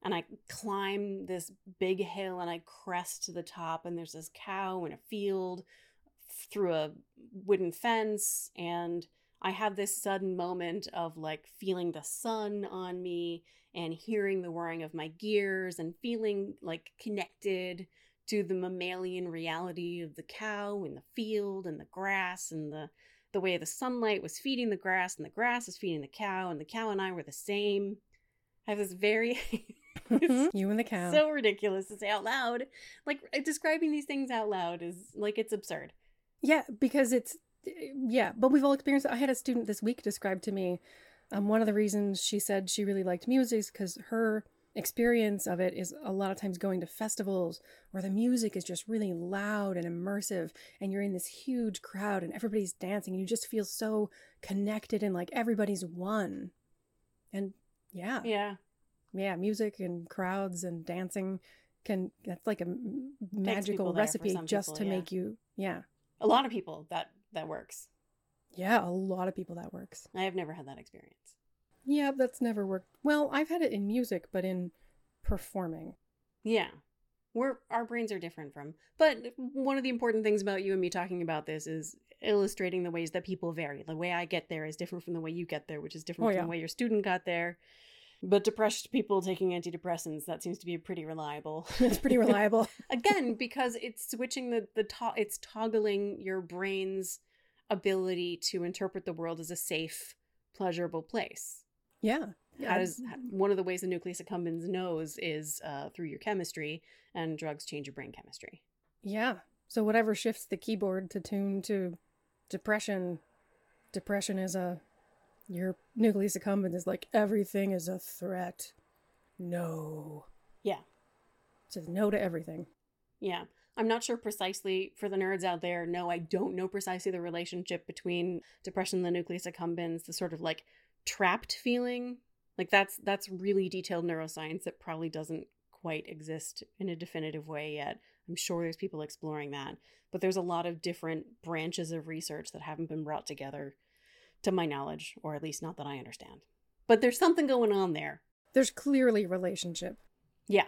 And 0.03 0.15
I 0.15 0.25
climb 0.49 1.27
this 1.27 1.53
big 1.79 2.03
hill 2.03 2.41
and 2.41 2.51
I 2.51 2.63
crest 2.65 3.25
to 3.25 3.33
the 3.33 3.43
top, 3.43 3.87
and 3.87 3.97
there's 3.97 4.13
this 4.13 4.31
cow 4.35 4.85
in 4.85 4.93
a 4.93 4.97
field 4.97 5.63
through 6.51 6.75
a 6.75 6.91
wooden 7.33 7.73
fence 7.73 8.51
and 8.57 9.07
I 9.43 9.51
have 9.51 9.77
this 9.77 10.01
sudden 10.01 10.37
moment 10.37 10.89
of 10.95 11.17
like 11.17 11.45
feeling 11.59 11.93
the 11.93 12.03
sun 12.03 12.65
on 12.71 13.03
me 13.03 13.43
and 13.75 13.93
hearing 13.93 14.43
the 14.43 14.51
whirring 14.51 14.83
of 14.83 14.95
my 14.95 15.09
gears 15.09 15.79
and 15.79 15.95
feeling 16.01 16.55
like 16.63 16.91
connected 17.01 17.87
to 18.29 18.45
the 18.45 18.55
mammalian 18.55 19.29
reality 19.29 20.01
of 20.01 20.15
the 20.15 20.23
cow 20.23 20.85
in 20.85 20.95
the 20.95 21.03
field 21.17 21.67
and 21.67 21.81
the 21.81 21.87
grass 21.91 22.53
and 22.53 22.73
the 22.73 22.89
the 23.33 23.41
way 23.41 23.57
the 23.57 23.67
sunlight 23.67 24.23
was 24.23 24.39
feeding 24.39 24.69
the 24.69 24.77
grass 24.77 25.17
and 25.17 25.25
the 25.25 25.31
grass 25.31 25.67
was 25.67 25.79
feeding 25.79 26.03
the 26.03 26.07
cow 26.07 26.51
and 26.51 26.61
the 26.61 26.67
cow 26.67 26.91
and 26.91 27.01
I 27.01 27.13
were 27.13 27.23
the 27.23 27.33
same. 27.33 27.97
I 28.69 28.73
have 28.73 28.79
this 28.79 28.93
very 28.93 29.41
you 30.53 30.71
and 30.71 30.79
the 30.79 30.85
cow. 30.85 31.11
so 31.11 31.31
ridiculous 31.31 31.89
to 31.89 31.97
say 31.97 32.11
out 32.11 32.25
loud. 32.25 32.65
Like 33.07 33.21
describing 33.45 33.91
these 33.91 34.05
things 34.05 34.31
out 34.31 34.51
loud 34.51 34.83
is 34.83 34.97
like 35.15 35.39
it's 35.39 35.53
absurd. 35.53 35.93
Yeah, 36.43 36.63
because 36.79 37.13
it's 37.13 37.37
yeah, 37.65 38.33
but 38.37 38.51
we've 38.51 38.65
all 38.65 38.73
experienced 38.73 39.07
it. 39.07 39.13
I 39.13 39.17
had 39.17 39.31
a 39.31 39.35
student 39.35 39.67
this 39.67 39.83
week 39.83 40.03
describe 40.03 40.43
to 40.43 40.53
me 40.53 40.81
um, 41.33 41.49
one 41.49 41.61
of 41.61 41.67
the 41.67 41.75
reasons 41.75 42.23
she 42.23 42.39
said 42.39 42.69
she 42.69 42.85
really 42.85 43.03
liked 43.03 43.27
music 43.27 43.59
is 43.59 43.71
because 43.71 43.99
her 44.11 44.45
experience 44.75 45.47
of 45.47 45.61
it 45.61 45.75
is 45.75 45.95
a 46.05 46.13
lot 46.13 46.31
of 46.31 46.37
times 46.39 46.57
going 46.57 46.81
to 46.81 46.87
festivals 46.87 47.61
where 47.91 48.03
the 48.03 48.11
music 48.11 48.57
is 48.57 48.65
just 48.65 48.89
really 48.89 49.13
loud 49.13 49.77
and 49.77 49.87
immersive 49.87 50.51
and 50.81 50.91
you're 50.91 51.03
in 51.03 51.13
this 51.13 51.27
huge 51.27 51.83
crowd 51.83 52.23
and 52.23 52.33
everybody's 52.33 52.73
dancing 52.73 53.13
and 53.15 53.21
you 53.21 53.27
just 53.27 53.47
feel 53.47 53.65
so 53.65 54.11
connected 54.41 55.03
and 55.03 55.15
like 55.15 55.31
everybody's 55.33 55.85
one. 55.85 56.51
And 57.33 57.53
yeah, 57.93 58.21
Yeah. 58.25 58.57
yeah, 59.13 59.37
music 59.37 59.79
and 59.79 60.09
crowds 60.09 60.65
and 60.65 60.85
dancing 60.85 61.41
can 61.85 62.11
that's 62.25 62.47
like 62.47 62.61
a 62.61 62.67
magical 63.33 63.93
recipe 63.93 64.37
just 64.45 64.69
people, 64.69 64.77
to 64.77 64.85
yeah. 64.85 64.91
make 64.91 65.13
you 65.13 65.37
yeah. 65.57 65.83
A 66.21 66.27
lot 66.27 66.47
of 66.47 66.53
people 66.53 66.87
that 66.91 67.11
that 67.33 67.49
works. 67.49 67.89
Yeah, 68.55 68.85
a 68.87 68.91
lot 68.91 69.29
of 69.29 69.35
people 69.37 69.55
that 69.57 69.73
works. 69.73 70.07
I 70.15 70.25
have 70.25 70.35
never 70.35 70.53
had 70.53 70.67
that 70.69 70.79
experience. 70.79 71.37
Yeah, 71.85 72.11
that's 72.17 72.41
never 72.41 72.67
worked. 72.67 72.89
Well, 73.03 73.31
I've 73.33 73.49
had 73.49 73.63
it 73.63 73.73
in 73.73 73.87
music, 73.87 74.27
but 74.33 74.45
in 74.45 74.71
performing. 75.25 75.95
Yeah. 76.45 76.69
We're 77.35 77.57
our 77.71 77.85
brains 77.87 78.13
are 78.13 78.19
different 78.19 78.53
from. 78.53 78.75
But 78.99 79.19
one 79.37 79.79
of 79.79 79.83
the 79.83 79.89
important 79.89 80.23
things 80.23 80.43
about 80.43 80.63
you 80.63 80.73
and 80.73 80.81
me 80.81 80.91
talking 80.91 81.23
about 81.23 81.47
this 81.47 81.67
is 81.67 81.97
illustrating 82.21 82.83
the 82.83 82.91
ways 82.91 83.11
that 83.13 83.25
people 83.25 83.53
vary. 83.53 83.83
The 83.87 83.97
way 83.97 84.13
I 84.13 84.27
get 84.27 84.49
there 84.49 84.67
is 84.67 84.77
different 84.77 85.03
from 85.03 85.15
the 85.15 85.21
way 85.21 85.31
you 85.31 85.47
get 85.47 85.67
there, 85.67 85.81
which 85.81 85.97
is 85.97 86.05
different 86.05 86.29
Oh, 86.29 86.31
from 86.33 86.37
yeah. 86.37 86.43
the 86.43 86.49
way 86.49 86.59
your 86.59 86.69
student 86.69 87.05
got 87.05 87.25
there. 87.25 87.59
But 88.25 88.45
depressed 88.45 88.93
people 88.93 89.21
taking 89.21 89.51
antidepressants, 89.51 90.27
that 90.27 90.43
seems 90.43 90.59
to 90.59 90.67
be 90.67 90.79
pretty 90.79 91.05
reliable. 91.05 91.67
It's 91.81 91.99
pretty 91.99 92.19
reliable. 92.19 92.69
Again, 92.91 93.35
because 93.35 93.77
it's 93.83 94.09
switching 94.11 94.51
the 94.51 94.69
the 94.77 94.85
to- 94.85 95.15
it's 95.17 95.39
toggling 95.43 96.21
your 96.21 96.41
brain's 96.41 97.19
ability 97.69 98.37
to 98.51 98.63
interpret 98.65 99.05
the 99.07 99.13
world 99.13 99.41
as 99.41 99.51
a 99.51 99.57
safe, 99.57 100.15
pleasurable 100.55 101.03
place. 101.03 101.65
yeah. 102.01 102.27
How 102.67 102.77
does 102.79 103.01
one 103.31 103.51
of 103.51 103.57
the 103.57 103.63
ways 103.63 103.81
the 103.81 103.87
nucleus 103.87 104.21
accumbens 104.21 104.69
knows 104.69 105.17
is 105.19 105.61
uh, 105.65 105.89
through 105.89 106.07
your 106.07 106.19
chemistry, 106.19 106.83
and 107.15 107.39
drugs 107.39 107.65
change 107.65 107.87
your 107.87 107.95
brain 107.95 108.13
chemistry. 108.13 108.61
Yeah. 109.03 109.37
So 109.69 109.83
whatever 109.83 110.15
shifts 110.15 110.45
the 110.45 110.59
keyboard 110.59 111.11
to 111.13 111.19
tune 111.21 111.63
to 111.63 111.97
depression, 112.51 113.21
depression 113.91 114.39
is 114.39 114.55
a 114.55 114.83
your 115.49 115.77
nucleus 115.95 116.37
accumbens 116.37 116.75
is 116.75 116.87
like 116.87 117.07
everything 117.13 117.73
is 117.73 117.89
a 117.89 117.99
threat. 117.99 118.73
No. 119.39 120.27
Yeah. 120.63 120.79
It 121.67 121.73
says 121.73 121.89
no 121.89 122.11
to 122.11 122.21
everything. 122.21 122.67
Yeah. 123.21 123.45
I'm 123.77 123.89
not 123.89 124.05
sure 124.05 124.17
precisely 124.17 124.93
for 124.97 125.09
the 125.09 125.17
nerds 125.17 125.45
out 125.45 125.63
there. 125.63 125.87
No, 125.87 126.11
I 126.11 126.19
don't 126.19 126.55
know 126.55 126.69
precisely 126.69 127.11
the 127.11 127.21
relationship 127.21 127.87
between 127.87 128.43
depression 128.63 128.99
and 128.99 129.07
the 129.07 129.11
nucleus 129.11 129.47
accumbens, 129.47 130.05
the 130.05 130.13
sort 130.13 130.33
of 130.33 130.41
like 130.41 130.65
trapped 131.07 131.55
feeling. 131.63 132.19
Like 132.59 132.71
that's 132.71 132.99
that's 133.03 133.31
really 133.31 133.69
detailed 133.69 134.05
neuroscience 134.05 134.65
that 134.65 134.79
probably 134.79 135.09
doesn't 135.09 135.47
quite 135.71 136.05
exist 136.07 136.63
in 136.79 136.89
a 136.91 136.97
definitive 136.97 137.49
way 137.49 137.75
yet. 137.75 137.99
I'm 138.29 138.37
sure 138.37 138.63
there's 138.63 138.77
people 138.77 139.03
exploring 139.03 139.51
that, 139.53 139.79
but 140.13 140.21
there's 140.21 140.37
a 140.37 140.43
lot 140.43 140.67
of 140.67 140.83
different 140.83 141.43
branches 141.43 141.93
of 141.93 142.07
research 142.07 142.53
that 142.53 142.63
haven't 142.63 142.89
been 142.89 143.05
brought 143.05 143.27
together 143.27 143.75
to 144.43 144.53
my 144.53 144.67
knowledge, 144.67 145.15
or 145.23 145.35
at 145.35 145.43
least 145.43 145.63
not 145.63 145.77
that 145.77 145.87
I 145.87 145.99
understand. 145.99 146.43
But 146.87 147.01
there's 147.01 147.19
something 147.19 147.47
going 147.47 147.73
on 147.73 147.93
there. 147.93 148.23
There's 148.55 148.71
clearly 148.71 149.27
relationship. 149.27 149.99
Yeah. 150.49 150.67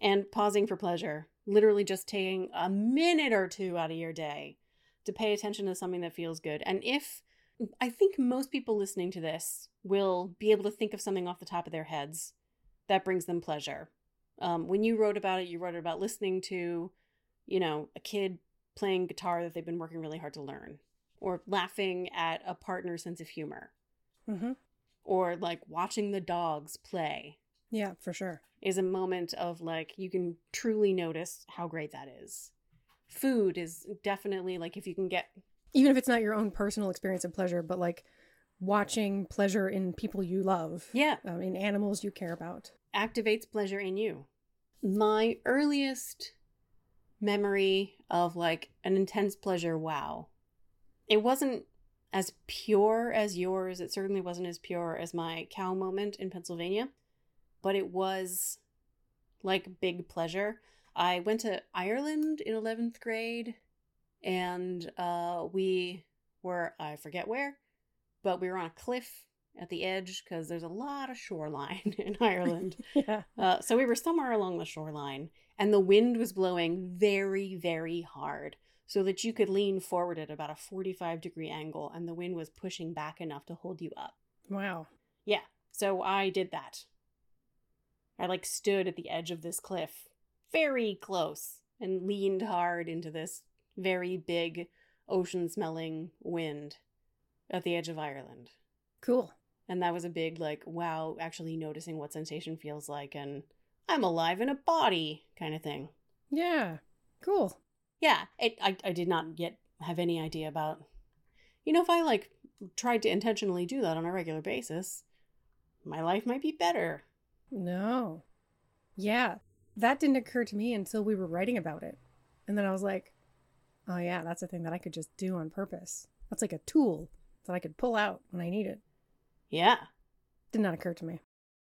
And 0.00 0.30
pausing 0.30 0.66
for 0.66 0.76
pleasure, 0.76 1.28
literally 1.46 1.84
just 1.84 2.08
taking 2.08 2.48
a 2.54 2.70
minute 2.70 3.32
or 3.32 3.48
two 3.48 3.76
out 3.76 3.90
of 3.90 3.96
your 3.96 4.12
day 4.12 4.56
to 5.04 5.12
pay 5.12 5.32
attention 5.32 5.66
to 5.66 5.74
something 5.74 6.00
that 6.00 6.14
feels 6.14 6.40
good. 6.40 6.62
And 6.64 6.80
if 6.82 7.22
I 7.80 7.90
think 7.90 8.18
most 8.18 8.50
people 8.50 8.76
listening 8.76 9.10
to 9.12 9.20
this 9.20 9.68
will 9.82 10.34
be 10.38 10.50
able 10.50 10.64
to 10.64 10.70
think 10.70 10.94
of 10.94 11.00
something 11.00 11.28
off 11.28 11.40
the 11.40 11.44
top 11.44 11.66
of 11.66 11.72
their 11.72 11.84
heads 11.84 12.32
that 12.88 13.04
brings 13.04 13.26
them 13.26 13.40
pleasure. 13.40 13.90
Um, 14.40 14.66
when 14.66 14.82
you 14.82 14.96
wrote 14.96 15.18
about 15.18 15.40
it, 15.40 15.48
you 15.48 15.58
wrote 15.58 15.74
about 15.74 16.00
listening 16.00 16.40
to, 16.42 16.90
you 17.46 17.60
know, 17.60 17.88
a 17.94 18.00
kid 18.00 18.38
playing 18.76 19.06
guitar 19.06 19.42
that 19.42 19.52
they've 19.52 19.66
been 19.66 19.78
working 19.78 20.00
really 20.00 20.18
hard 20.18 20.34
to 20.34 20.42
learn, 20.42 20.78
or 21.20 21.42
laughing 21.46 22.08
at 22.14 22.42
a 22.46 22.54
partner's 22.54 23.02
sense 23.02 23.20
of 23.20 23.28
humor, 23.28 23.70
Mm-hmm. 24.28 24.52
or 25.04 25.36
like 25.36 25.60
watching 25.68 26.10
the 26.12 26.20
dogs 26.20 26.76
play 26.76 27.38
Yeah, 27.70 27.92
for 28.00 28.12
sure. 28.12 28.42
is 28.62 28.78
a 28.78 28.82
moment 28.82 29.34
of 29.34 29.60
like 29.60 29.92
you 29.96 30.10
can 30.10 30.36
truly 30.52 30.92
notice 30.92 31.44
how 31.48 31.68
great 31.68 31.92
that 31.92 32.08
is. 32.22 32.50
Food 33.08 33.58
is 33.58 33.86
definitely 34.04 34.56
like 34.58 34.76
if 34.76 34.86
you 34.86 34.94
can 34.94 35.08
get 35.08 35.30
Even 35.72 35.90
if 35.90 35.96
it's 35.96 36.08
not 36.08 36.20
your 36.22 36.34
own 36.34 36.50
personal 36.50 36.90
experience 36.90 37.24
of 37.24 37.32
pleasure, 37.34 37.62
but 37.62 37.78
like 37.78 38.04
watching 38.60 39.26
pleasure 39.26 39.68
in 39.68 39.92
people 39.94 40.22
you 40.22 40.42
love, 40.42 40.88
yeah, 40.92 41.16
um, 41.24 41.40
in 41.42 41.56
animals 41.56 42.04
you 42.04 42.10
care 42.10 42.32
about. 42.32 42.70
activates 42.94 43.50
pleasure 43.50 43.80
in 43.80 43.96
you. 43.96 44.26
My 44.82 45.36
earliest 45.44 46.32
memory 47.20 47.94
of 48.10 48.36
like 48.36 48.70
an 48.84 48.96
intense 48.96 49.34
pleasure, 49.36 49.76
wow. 49.78 50.28
It 51.10 51.22
wasn't 51.22 51.64
as 52.12 52.32
pure 52.46 53.12
as 53.12 53.36
yours. 53.36 53.80
It 53.80 53.92
certainly 53.92 54.22
wasn't 54.22 54.46
as 54.46 54.58
pure 54.58 54.96
as 54.96 55.12
my 55.12 55.46
cow 55.50 55.74
moment 55.74 56.16
in 56.16 56.30
Pennsylvania, 56.30 56.88
but 57.62 57.74
it 57.74 57.88
was 57.88 58.58
like 59.42 59.80
big 59.80 60.08
pleasure. 60.08 60.60
I 60.96 61.20
went 61.20 61.40
to 61.40 61.62
Ireland 61.74 62.40
in 62.40 62.54
11th 62.54 63.00
grade 63.00 63.56
and 64.22 64.90
uh, 64.96 65.46
we 65.52 66.04
were 66.42 66.74
I 66.78 66.96
forget 66.96 67.28
where, 67.28 67.58
but 68.22 68.40
we 68.40 68.48
were 68.48 68.56
on 68.58 68.66
a 68.66 68.70
cliff 68.70 69.24
at 69.60 69.68
the 69.68 69.84
edge 69.84 70.22
because 70.24 70.48
there's 70.48 70.62
a 70.62 70.68
lot 70.68 71.10
of 71.10 71.16
shoreline 71.16 71.94
in 71.98 72.16
Ireland. 72.20 72.76
Yeah. 72.94 73.22
Uh, 73.36 73.60
so 73.60 73.76
we 73.76 73.86
were 73.86 73.94
somewhere 73.94 74.32
along 74.32 74.58
the 74.58 74.64
shoreline, 74.64 75.30
and 75.58 75.72
the 75.72 75.80
wind 75.80 76.16
was 76.16 76.32
blowing 76.32 76.92
very, 76.96 77.56
very 77.56 78.02
hard, 78.02 78.56
so 78.90 79.04
that 79.04 79.22
you 79.22 79.32
could 79.32 79.48
lean 79.48 79.78
forward 79.78 80.18
at 80.18 80.32
about 80.32 80.50
a 80.50 80.56
45 80.56 81.20
degree 81.20 81.48
angle, 81.48 81.92
and 81.94 82.08
the 82.08 82.14
wind 82.14 82.34
was 82.34 82.50
pushing 82.50 82.92
back 82.92 83.20
enough 83.20 83.46
to 83.46 83.54
hold 83.54 83.80
you 83.80 83.92
up. 83.96 84.14
Wow. 84.48 84.88
Yeah, 85.24 85.42
so 85.70 86.02
I 86.02 86.28
did 86.28 86.50
that. 86.50 86.86
I 88.18 88.26
like 88.26 88.44
stood 88.44 88.88
at 88.88 88.96
the 88.96 89.08
edge 89.08 89.30
of 89.30 89.42
this 89.42 89.60
cliff, 89.60 90.08
very 90.50 90.98
close, 91.00 91.60
and 91.80 92.04
leaned 92.04 92.42
hard 92.42 92.88
into 92.88 93.12
this 93.12 93.42
very 93.76 94.16
big, 94.16 94.66
ocean 95.08 95.48
smelling 95.48 96.10
wind 96.20 96.78
at 97.48 97.62
the 97.62 97.76
edge 97.76 97.88
of 97.88 97.96
Ireland. 97.96 98.50
Cool. 99.00 99.32
And 99.68 99.80
that 99.82 99.94
was 99.94 100.04
a 100.04 100.08
big, 100.08 100.40
like, 100.40 100.64
wow, 100.66 101.16
actually 101.20 101.56
noticing 101.56 101.96
what 101.96 102.12
sensation 102.12 102.56
feels 102.56 102.88
like 102.88 103.14
and 103.14 103.44
I'm 103.88 104.02
alive 104.02 104.40
in 104.40 104.48
a 104.48 104.56
body 104.56 105.26
kind 105.38 105.54
of 105.54 105.62
thing. 105.62 105.90
Yeah. 106.28 106.78
Cool. 107.22 107.56
Yeah, 108.00 108.24
it, 108.38 108.56
I, 108.62 108.76
I 108.82 108.92
did 108.92 109.08
not 109.08 109.38
yet 109.38 109.58
have 109.80 109.98
any 109.98 110.20
idea 110.20 110.48
about, 110.48 110.82
you 111.64 111.72
know, 111.72 111.82
if 111.82 111.90
I 111.90 112.02
like 112.02 112.30
tried 112.76 113.02
to 113.02 113.08
intentionally 113.08 113.66
do 113.66 113.80
that 113.82 113.96
on 113.96 114.06
a 114.06 114.12
regular 114.12 114.40
basis, 114.40 115.04
my 115.84 116.00
life 116.02 116.26
might 116.26 116.42
be 116.42 116.52
better. 116.52 117.04
No. 117.50 118.24
Yeah. 118.96 119.36
That 119.76 120.00
didn't 120.00 120.16
occur 120.16 120.44
to 120.44 120.56
me 120.56 120.74
until 120.74 121.04
we 121.04 121.14
were 121.14 121.26
writing 121.26 121.56
about 121.56 121.82
it. 121.82 121.98
And 122.46 122.56
then 122.56 122.64
I 122.64 122.72
was 122.72 122.82
like, 122.82 123.12
oh, 123.88 123.98
yeah, 123.98 124.22
that's 124.22 124.42
a 124.42 124.46
thing 124.46 124.62
that 124.64 124.72
I 124.72 124.78
could 124.78 124.92
just 124.92 125.14
do 125.16 125.36
on 125.36 125.50
purpose. 125.50 126.06
That's 126.28 126.42
like 126.42 126.52
a 126.52 126.58
tool 126.58 127.10
that 127.46 127.52
I 127.52 127.58
could 127.58 127.76
pull 127.76 127.96
out 127.96 128.20
when 128.30 128.42
I 128.42 128.50
need 128.50 128.66
it. 128.66 128.80
Yeah. 129.48 129.76
Did 130.52 130.60
not 130.60 130.74
occur 130.74 130.94
to 130.94 131.04
me. 131.04 131.20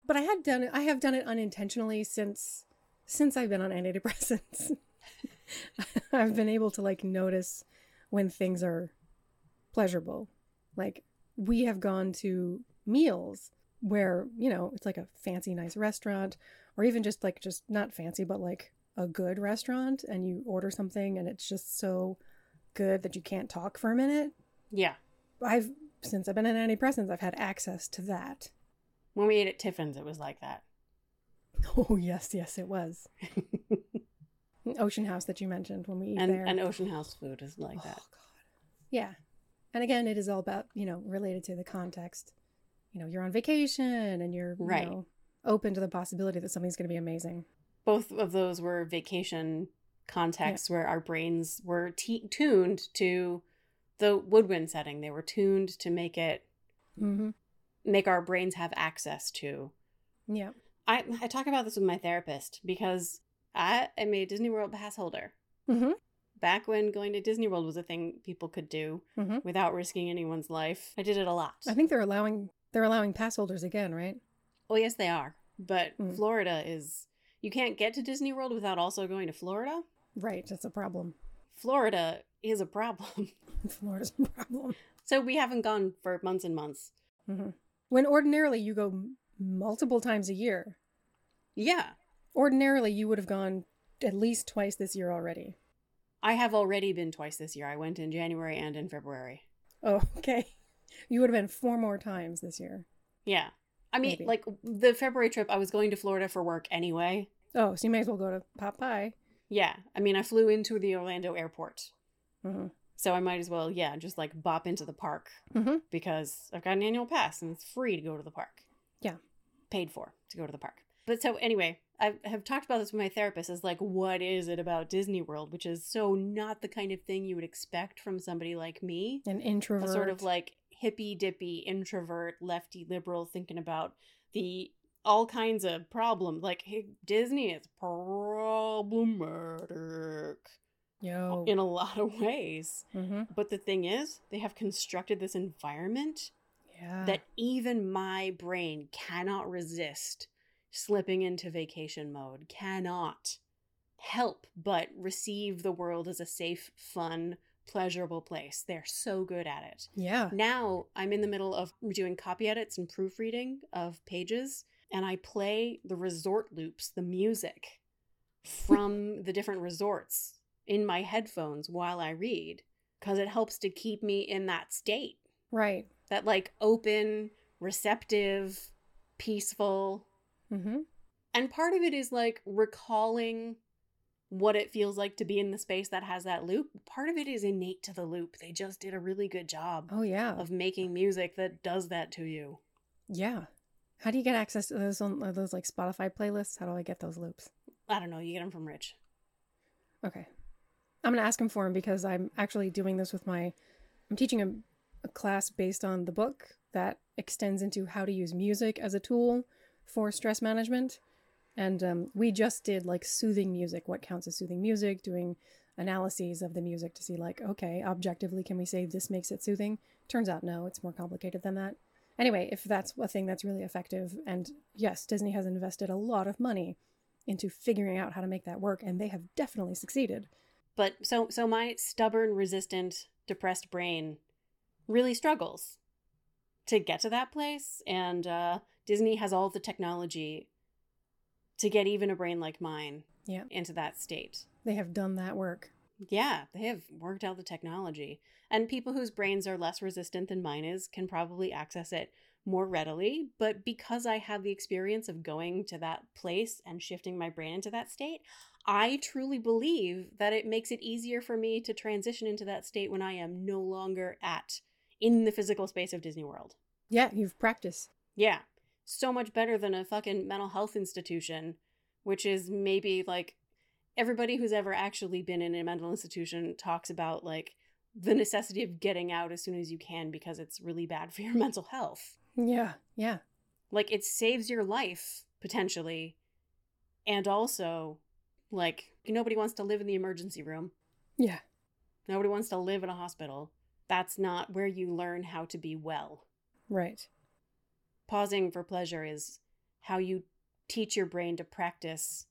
But 0.07 0.17
I 0.17 0.21
had 0.21 0.43
done 0.43 0.63
it, 0.63 0.71
I 0.73 0.83
have 0.83 1.01
done 1.01 1.15
it 1.15 1.27
unintentionally 1.27 2.05
since 2.05 2.65
since 3.09 3.37
I've 3.37 3.49
been 3.49 3.63
on 3.63 3.71
antidepressants. 3.71 4.73
I've 6.13 6.37
been 6.37 6.49
able 6.49 6.71
to 6.73 6.83
like 6.83 7.05
notice 7.05 7.65
when 8.11 8.29
things 8.29 8.63
are 8.63 8.91
pleasurable. 9.73 10.29
Like 10.77 11.05
we 11.37 11.65
have 11.65 11.81
gone 11.81 12.13
to 12.13 12.61
meals 12.87 13.51
where, 13.81 14.27
you 14.37 14.51
know, 14.51 14.73
it's 14.75 14.87
like 14.87 14.97
a 14.97 15.09
fancy 15.15 15.55
nice 15.55 15.77
restaurant 15.77 16.37
or 16.77 16.85
even 16.85 17.03
just 17.03 17.23
like 17.23 17.41
just 17.41 17.63
not 17.69 17.95
fancy 17.95 18.25
but 18.25 18.41
like 18.41 18.73
a 18.97 19.07
good 19.07 19.39
restaurant 19.39 20.05
and 20.05 20.27
you 20.27 20.43
order 20.47 20.71
something 20.71 21.19
and 21.19 21.29
it's 21.29 21.49
just 21.49 21.79
so 21.79 22.17
good 22.75 23.03
that 23.03 23.15
you 23.15 23.23
can't 23.23 23.51
talk 23.51 23.79
for 23.79 23.91
a 23.91 23.97
minute. 23.97 24.33
Yeah. 24.71 24.95
I've 25.43 25.71
since 26.03 26.29
I've 26.29 26.35
been 26.35 26.47
in 26.47 26.57
antidepressants, 26.57 27.11
I've 27.11 27.21
had 27.21 27.35
access 27.37 27.89
to 27.89 28.03
that. 28.03 28.51
When 29.15 29.27
we 29.27 29.37
ate 29.37 29.49
at 29.49 29.59
Tiffin's, 29.59 29.97
it 29.97 30.05
was 30.05 30.19
like 30.19 30.41
that. 30.41 30.63
Oh 31.77 31.97
yes, 31.97 32.33
yes, 32.33 32.59
it 32.59 32.69
was. 32.69 33.09
Ocean 34.79 35.05
House 35.07 35.25
that 35.27 35.41
you 35.41 35.49
mentioned 35.49 35.87
when 35.87 36.01
we 36.01 36.07
eat 36.09 36.19
and, 36.19 36.33
there. 36.33 36.45
and 36.47 36.59
Ocean 36.61 36.89
House 36.89 37.15
food 37.15 37.41
is 37.43 37.59
like 37.59 37.79
oh 37.81 37.83
that. 37.85 37.97
god. 37.97 38.03
Yeah. 38.91 39.11
And 39.75 39.85
again, 39.85 40.07
it 40.07 40.17
is 40.17 40.29
all 40.29 40.39
about, 40.39 40.67
you 40.75 40.87
know, 40.87 41.03
related 41.05 41.45
to 41.45 41.57
the 41.57 41.65
context. 41.65 42.33
You 42.93 43.01
know, 43.01 43.07
you're 43.09 43.23
on 43.23 43.33
vacation 43.33 43.85
and 44.23 44.35
you're, 44.35 44.57
Right. 44.59 44.85
you 44.85 44.91
know, 44.91 45.07
open 45.45 45.75
to 45.75 45.81
the 45.81 45.89
possibility 45.89 46.41
that 46.41 46.49
something's 46.51 46.77
going 46.77 46.89
to 46.89 46.93
be 46.93 46.97
amazing. 46.97 47.45
Both 47.85 48.11
of 48.11 48.33
those 48.33 48.61
were 48.61 48.85
vacation 48.85 49.69
contexts 50.09 50.71
where 50.71 50.87
our 50.87 51.01
brains 51.01 51.61
were 51.65 51.91
t- 51.91 52.27
tuned 52.31 52.81
to 52.95 53.43
the 53.99 54.17
woodwind 54.17 54.71
setting. 54.71 55.01
They 55.01 55.11
were 55.11 55.23
tuned 55.23 55.69
to 55.81 55.91
make 55.91 56.17
it 56.19 56.45
Mm-hmm. 57.01 57.31
make 57.85 58.09
our 58.09 58.23
brains 58.23 58.55
have 58.55 58.73
access 58.75 59.31
to. 59.33 59.71
Yeah. 60.27 60.51
I 60.89 61.05
I 61.21 61.27
talk 61.27 61.47
about 61.47 61.67
this 61.67 61.75
with 61.77 61.85
my 61.85 61.99
therapist 61.99 62.61
because 62.65 63.21
I 63.57 63.89
am 63.99 64.13
a 64.15 64.25
Disney 64.27 64.51
World 64.51 64.73
pass 64.73 64.97
holder. 64.97 65.33
Mm-hmm. 65.69 65.93
Back 66.41 66.69
when 66.69 66.93
going 66.93 67.15
to 67.15 67.21
Disney 67.21 67.49
World 67.49 67.65
was 67.65 67.77
a 67.79 67.83
thing 67.83 68.15
people 68.25 68.49
could 68.49 68.69
do 68.69 69.01
Mm-hmm. 69.19 69.39
without 69.43 69.73
risking 69.75 70.11
anyone's 70.11 70.51
life, 70.51 70.93
I 70.99 71.03
did 71.03 71.17
it 71.17 71.27
a 71.27 71.33
lot. 71.33 71.55
I 71.67 71.75
think 71.75 71.89
they're 71.91 72.01
allowing 72.01 72.51
they're 72.73 72.85
allowing 72.85 73.13
pass 73.15 73.37
holders 73.37 73.63
again, 73.65 73.95
right? 73.95 74.19
Oh 74.69 74.77
yes, 74.77 74.95
they 74.95 75.09
are. 75.09 75.35
But 75.59 75.97
Mm. 75.99 76.15
Florida 76.15 76.63
is 76.67 77.07
you 77.41 77.51
can't 77.51 77.79
get 77.79 77.95
to 77.95 78.03
Disney 78.03 78.33
World 78.35 78.53
without 78.53 78.79
also 78.79 79.07
going 79.07 79.27
to 79.29 79.33
Florida. 79.33 79.83
Right. 80.15 80.45
That's 80.47 80.65
a 80.67 80.71
problem. 80.71 81.15
Florida 81.55 82.21
is 82.43 82.61
a 82.61 82.67
problem. 82.67 83.33
Florida's 83.69 84.13
a 84.23 84.29
problem. 84.29 84.75
so 85.07 85.21
we 85.21 85.37
haven't 85.37 85.63
gone 85.63 85.95
for 86.03 86.21
months 86.23 86.45
and 86.45 86.55
months. 86.55 86.91
hmm 87.27 87.51
When 87.89 88.05
ordinarily 88.05 88.61
you 88.61 88.75
go 88.75 88.89
m- 88.89 89.17
multiple 89.41 90.01
times 90.01 90.29
a 90.29 90.35
year. 90.35 90.77
Yeah, 91.55 91.87
Ordinarily 92.37 92.93
you 92.93 93.09
would 93.09 93.19
have 93.19 93.27
gone 93.27 93.65
at 94.03 94.15
least 94.15 94.47
twice 94.47 94.77
this 94.77 94.95
year 94.95 95.11
already. 95.11 95.57
I 96.23 96.35
have 96.35 96.55
already 96.55 96.93
been 96.93 97.11
twice 97.11 97.37
this 97.37 97.57
year. 97.57 97.67
I 97.67 97.77
went 97.77 97.99
in 97.99 98.13
January 98.13 98.57
and 98.57 98.77
in 98.77 98.89
February. 98.89 99.43
Oh, 99.83 100.03
okay. 100.19 100.47
You 101.09 101.21
would 101.21 101.31
have 101.31 101.39
been 101.41 101.49
four 101.49 101.79
more 101.79 101.99
times 101.99 102.41
this 102.41 102.61
year. 102.61 102.85
Yeah. 103.25 103.49
I 103.93 103.99
mean, 103.99 104.13
Maybe. 104.13 104.25
like 104.27 104.45
the 104.63 104.93
February 104.93 105.31
trip, 105.31 105.51
I 105.51 105.57
was 105.57 105.71
going 105.71 105.91
to 105.91 105.97
Florida 105.97 106.29
for 106.29 106.43
work 106.43 106.67
anyway. 106.71 107.29
Oh, 107.55 107.75
so 107.75 107.87
you 107.87 107.91
may 107.91 108.01
as 108.01 108.07
well 108.09 108.17
go 108.19 108.31
to 108.31 108.43
Popeye. 108.61 109.13
Yeah. 109.49 109.75
I 109.97 110.01
mean, 110.01 110.17
I 110.17 110.23
flew 110.23 110.49
into 110.49 110.79
the 110.79 110.97
Orlando 110.97 111.33
airport. 111.35 111.91
Mm-hmm. 112.45 112.67
So 112.97 113.13
I 113.15 113.21
might 113.21 113.41
as 113.41 113.49
well, 113.49 113.71
yeah, 113.71 113.97
just 113.97 114.19
like 114.19 114.43
bop 114.43 114.67
into 114.67 114.85
the 114.85 114.93
park 114.93 115.29
Mhm. 115.55 115.83
because 115.91 116.49
I've 116.53 116.65
got 116.65 116.73
an 116.77 116.83
annual 116.83 117.07
pass 117.07 117.41
and 117.43 117.53
it's 117.53 117.65
free 117.65 117.95
to 117.97 118.03
go 118.03 118.17
to 118.17 118.23
the 118.23 118.31
park. 118.31 118.63
Yeah. 119.01 119.17
Paid 119.71 119.91
for 119.91 120.13
to 120.31 120.37
go 120.37 120.47
to 120.47 120.53
the 120.53 120.59
park. 120.59 120.83
But 121.07 121.23
so 121.23 121.37
anyway, 121.37 121.79
I 121.99 122.15
have 122.25 122.45
talked 122.45 122.67
about 122.67 122.79
this 122.79 122.93
with 122.93 123.01
my 123.01 123.09
therapist 123.09 123.49
is 123.49 123.65
like, 123.65 123.79
what 123.81 124.21
is 124.21 124.49
it 124.49 124.59
about 124.59 124.91
Disney 124.91 125.23
World, 125.23 125.51
which 125.53 125.65
is 125.65 125.85
so 125.85 126.15
not 126.15 126.61
the 126.61 126.69
kind 126.69 126.93
of 126.93 127.01
thing 127.03 127.25
you 127.25 127.35
would 127.37 127.45
expect 127.45 127.99
from 128.01 128.19
somebody 128.19 128.55
like 128.55 128.83
me? 128.83 129.23
An 129.27 129.41
introvert. 129.41 129.89
A 129.89 129.93
sort 129.93 130.09
of 130.11 130.23
like 130.23 130.53
hippy 130.69 131.15
dippy 131.15 131.59
introvert, 131.67 132.37
lefty 132.41 132.87
liberal 132.89 133.25
thinking 133.25 133.59
about 133.59 133.95
the 134.35 134.71
all 135.05 135.27
kinds 135.27 135.65
of 135.65 135.89
problems. 135.91 136.43
Like 136.43 136.63
hey, 136.63 136.87
Disney 137.05 137.53
is 137.53 137.67
problematic 137.81 139.71
Yo. 141.01 141.45
in 141.47 141.59
a 141.59 141.65
lot 141.65 141.99
of 141.99 142.13
ways. 142.21 142.85
mm-hmm. 142.95 143.23
But 143.35 143.51
the 143.51 143.59
thing 143.59 143.85
is, 143.85 144.21
they 144.31 144.39
have 144.39 144.55
constructed 144.55 145.21
this 145.21 145.35
environment 145.35 146.31
Yeah. 146.79 147.05
that 147.07 147.23
even 147.37 147.91
my 147.91 148.35
brain 148.39 148.89
cannot 148.93 149.49
resist 149.51 150.29
slipping 150.77 151.23
into 151.23 151.51
vacation 151.51 152.13
mode, 152.13 152.47
cannot 152.49 153.39
help 153.99 154.47
but 154.57 154.89
receive 154.97 155.63
the 155.63 155.73
world 155.73 156.07
as 156.07 156.21
a 156.21 156.27
safe, 156.27 156.71
fun, 156.77 157.37
pleasurable 157.67 158.21
place. 158.21 158.65
They're 158.67 158.85
so 158.87 159.25
good 159.25 159.47
at 159.47 159.65
it. 159.65 159.89
yeah. 159.95 160.29
Now 160.33 160.87
I'm 160.95 161.13
in 161.13 161.21
the 161.21 161.27
middle 161.29 161.55
of 161.55 161.73
doing 161.93 162.15
copy 162.17 162.49
edits 162.49 162.79
and 162.79 162.89
proofreading 162.89 163.61
of 163.73 164.05
pages, 164.07 164.65
and 164.93 165.05
I 165.05 165.17
play 165.17 165.81
the 165.85 165.97
resort 165.97 166.53
loops, 166.55 166.89
the 166.89 167.03
music 167.03 167.81
from 168.45 169.25
the 169.25 169.33
different 169.33 169.61
resorts 169.63 170.35
in 170.67 170.87
my 170.87 171.03
headphones 171.03 171.69
while 171.69 171.99
I 171.99 172.11
read 172.11 172.63
because 173.01 173.19
it 173.19 173.29
helps 173.29 173.59
to 173.59 173.71
keep 173.71 174.03
me 174.03 174.21
in 174.21 174.47
that 174.47 174.73
state 174.73 175.17
Right. 175.51 175.87
that 176.11 176.25
like 176.25 176.53
open, 176.61 177.31
receptive, 177.61 178.71
peaceful. 179.19 180.07
Mm-hmm. 180.53 180.79
And 181.35 181.51
part 181.51 181.75
of 181.75 181.83
it 181.83 181.93
is 181.95 182.13
like 182.13 182.41
recalling 182.47 183.57
what 184.29 184.57
it 184.57 184.73
feels 184.73 184.99
like 184.99 185.17
to 185.19 185.25
be 185.25 185.39
in 185.39 185.51
the 185.51 185.59
space 185.59 185.89
that 185.91 186.03
has 186.03 186.25
that 186.25 186.45
loop. 186.45 186.69
Part 186.85 187.09
of 187.09 187.17
it 187.17 187.29
is 187.29 187.45
innate 187.45 187.83
to 187.85 187.93
the 187.95 188.05
loop. 188.05 188.37
They 188.39 188.53
just 188.53 188.81
did 188.81 188.95
a 188.95 188.99
really 189.01 189.29
good 189.29 189.49
job 189.49 189.91
Oh 189.93 190.03
yeah. 190.03 190.35
of 190.35 190.51
making 190.51 190.93
music 190.93 191.37
that 191.37 191.63
does 191.63 191.89
that 191.89 192.11
to 192.13 192.25
you. 192.25 192.59
Yeah. 193.09 193.45
How 193.99 194.11
do 194.11 194.19
you 194.19 194.25
get 194.25 194.35
access 194.35 194.67
to 194.69 194.79
those 194.79 195.01
on 195.01 195.23
are 195.23 195.33
those 195.33 195.53
like 195.53 195.65
Spotify 195.65 196.11
playlists? 196.13 196.59
How 196.59 196.67
do 196.67 196.73
I 196.73 196.83
get 196.83 197.01
those 197.01 197.17
loops? 197.17 197.51
I 197.89 198.01
don't 198.01 198.11
know, 198.11 198.19
you 198.19 198.33
get 198.33 198.41
them 198.41 198.51
from 198.51 198.67
Rich. 198.67 198.97
Okay. 200.05 200.27
I'm 201.05 201.13
gonna 201.15 201.27
ask 201.27 201.41
him 201.41 201.49
for 201.49 201.67
him 201.67 201.73
because 201.73 202.05
I'm 202.05 202.31
actually 202.37 202.71
doing 202.71 202.97
this 202.97 203.13
with 203.13 203.27
my 203.27 203.53
I'm 204.11 204.17
teaching 204.17 204.43
a, 204.43 204.51
a 205.05 205.09
class 205.09 205.51
based 205.51 205.85
on 205.85 206.05
the 206.05 206.13
book 206.13 206.49
that 206.73 206.99
extends 207.17 207.63
into 207.63 207.87
how 207.87 208.05
to 208.05 208.13
use 208.13 208.35
music 208.35 208.79
as 208.79 208.93
a 208.93 209.01
tool 209.01 209.45
for 209.87 210.13
stress 210.13 210.43
management. 210.43 210.99
And 211.57 211.83
um, 211.83 212.11
we 212.15 212.33
just 212.33 212.65
did 212.65 212.85
like 212.85 213.05
soothing 213.05 213.51
music, 213.51 213.89
what 213.89 214.03
counts 214.03 214.27
as 214.27 214.37
soothing 214.37 214.61
music, 214.61 215.03
doing 215.03 215.37
analyses 215.79 216.43
of 216.43 216.55
the 216.55 216.61
music 216.61 216.95
to 216.95 217.03
see 217.03 217.17
like, 217.17 217.41
okay, 217.41 217.83
objectively, 217.87 218.43
can 218.43 218.59
we 218.59 218.67
say 218.67 218.85
this 218.85 219.11
makes 219.11 219.31
it 219.31 219.43
soothing? 219.43 219.79
Turns 220.09 220.29
out 220.29 220.43
no, 220.43 220.67
it's 220.67 220.83
more 220.83 220.93
complicated 220.93 221.43
than 221.43 221.55
that. 221.55 221.77
Anyway, 222.19 222.49
if 222.51 222.65
that's 222.65 222.95
a 223.01 223.09
thing 223.09 223.27
that's 223.27 223.45
really 223.45 223.63
effective, 223.63 224.15
and 224.27 224.51
yes, 224.75 225.05
Disney 225.05 225.33
has 225.33 225.45
invested 225.47 225.91
a 225.91 225.97
lot 225.97 226.27
of 226.27 226.41
money 226.41 226.77
into 227.27 227.51
figuring 227.51 227.99
out 227.99 228.13
how 228.15 228.21
to 228.21 228.27
make 228.27 228.45
that 228.45 228.61
work, 228.61 228.83
and 228.83 229.01
they 229.01 229.09
have 229.09 229.35
definitely 229.35 229.75
succeeded. 229.75 230.29
But 230.77 230.95
so 231.03 231.29
so 231.31 231.47
my 231.47 231.75
stubborn, 231.77 232.35
resistant, 232.35 233.07
depressed 233.27 233.71
brain 233.71 234.19
really 234.87 235.15
struggles 235.15 235.79
to 236.67 236.79
get 236.79 237.01
to 237.01 237.11
that 237.11 237.33
place 237.33 237.83
and 237.87 238.27
uh 238.27 238.59
Disney 238.87 239.17
has 239.17 239.33
all 239.33 239.51
the 239.51 239.61
technology 239.61 240.49
to 241.59 241.69
get 241.71 241.87
even 241.87 242.11
a 242.11 242.17
brain 242.17 242.41
like 242.41 242.61
mine 242.61 243.05
Yeah. 243.27 243.45
into 243.51 243.73
that 243.73 243.99
state. 243.99 244.45
They 244.65 244.75
have 244.75 244.95
done 244.95 245.17
that 245.17 245.37
work. 245.37 245.73
Yeah, 246.09 246.45
they 246.53 246.67
have 246.67 246.83
worked 246.91 247.25
out 247.25 247.37
the 247.37 247.43
technology. 247.43 248.21
And 248.51 248.69
people 248.69 248.93
whose 248.93 249.11
brains 249.11 249.47
are 249.47 249.59
less 249.59 249.83
resistant 249.83 250.29
than 250.29 250.43
mine 250.43 250.65
is 250.65 250.87
can 250.87 251.09
probably 251.09 251.53
access 251.53 251.93
it 251.93 252.13
more 252.45 252.67
readily. 252.67 253.31
But 253.39 253.65
because 253.65 254.07
I 254.07 254.19
have 254.19 254.43
the 254.43 254.53
experience 254.53 255.09
of 255.09 255.23
going 255.23 255.65
to 255.65 255.79
that 255.79 256.05
place 256.15 256.61
and 256.65 256.81
shifting 256.83 257.19
my 257.19 257.29
brain 257.31 257.55
into 257.55 257.71
that 257.71 257.91
state, 257.91 258.21
I 258.67 258.99
truly 259.03 259.39
believe 259.39 260.11
that 260.19 260.33
it 260.33 260.47
makes 260.47 260.71
it 260.71 260.81
easier 260.83 261.21
for 261.21 261.37
me 261.37 261.61
to 261.63 261.73
transition 261.75 262.27
into 262.29 262.45
that 262.45 262.67
state 262.67 262.91
when 262.91 263.03
I 263.03 263.13
am 263.15 263.45
no 263.45 263.61
longer 263.61 264.19
at 264.23 264.61
in 265.01 265.25
the 265.25 265.33
physical 265.33 265.67
space 265.67 265.93
of 265.93 266.03
Disney 266.03 266.25
World. 266.25 266.55
Yeah, 266.89 267.11
you've 267.13 267.39
practiced. 267.39 267.91
Yeah. 268.15 268.41
So 268.87 269.13
much 269.13 269.35
better 269.35 269.59
than 269.59 269.75
a 269.75 269.85
fucking 269.85 270.27
mental 270.27 270.49
health 270.49 270.77
institution, 270.77 271.57
which 272.05 272.25
is 272.25 272.49
maybe 272.49 273.05
like 273.07 273.35
everybody 273.97 274.37
who's 274.37 274.53
ever 274.53 274.73
actually 274.73 275.23
been 275.23 275.43
in 275.43 275.55
a 275.55 275.65
mental 275.65 275.91
institution 275.91 276.55
talks 276.57 276.89
about 276.89 277.25
like 277.25 277.53
the 277.99 278.15
necessity 278.15 278.63
of 278.63 278.79
getting 278.81 279.11
out 279.11 279.33
as 279.33 279.43
soon 279.43 279.59
as 279.61 279.73
you 279.73 279.79
can 279.79 280.11
because 280.11 280.39
it's 280.39 280.61
really 280.61 280.87
bad 280.87 281.13
for 281.13 281.23
your 281.23 281.35
mental 281.37 281.67
health. 281.71 282.17
Yeah, 282.37 282.75
yeah. 282.95 283.19
Like 283.71 283.93
it 283.93 284.05
saves 284.05 284.49
your 284.49 284.65
life 284.65 285.25
potentially. 285.41 286.17
And 287.07 287.29
also, 287.29 287.99
like, 288.51 288.91
nobody 289.07 289.37
wants 289.37 289.55
to 289.55 289.63
live 289.63 289.81
in 289.81 289.87
the 289.87 289.95
emergency 289.95 290.43
room. 290.43 290.73
Yeah. 291.17 291.39
Nobody 292.09 292.29
wants 292.29 292.49
to 292.49 292.59
live 292.59 292.83
in 292.83 292.91
a 292.91 292.95
hospital. 292.95 293.53
That's 293.89 294.19
not 294.19 294.53
where 294.53 294.67
you 294.67 294.93
learn 294.93 295.23
how 295.23 295.45
to 295.47 295.59
be 295.59 295.77
well. 295.77 296.27
Right. 296.69 297.07
Pausing 298.07 298.51
for 298.51 298.63
pleasure 298.63 299.05
is 299.05 299.41
how 299.83 299.99
you 299.99 300.23
teach 300.69 300.97
your 300.97 301.07
brain 301.07 301.37
to 301.37 301.45
practice 301.45 302.27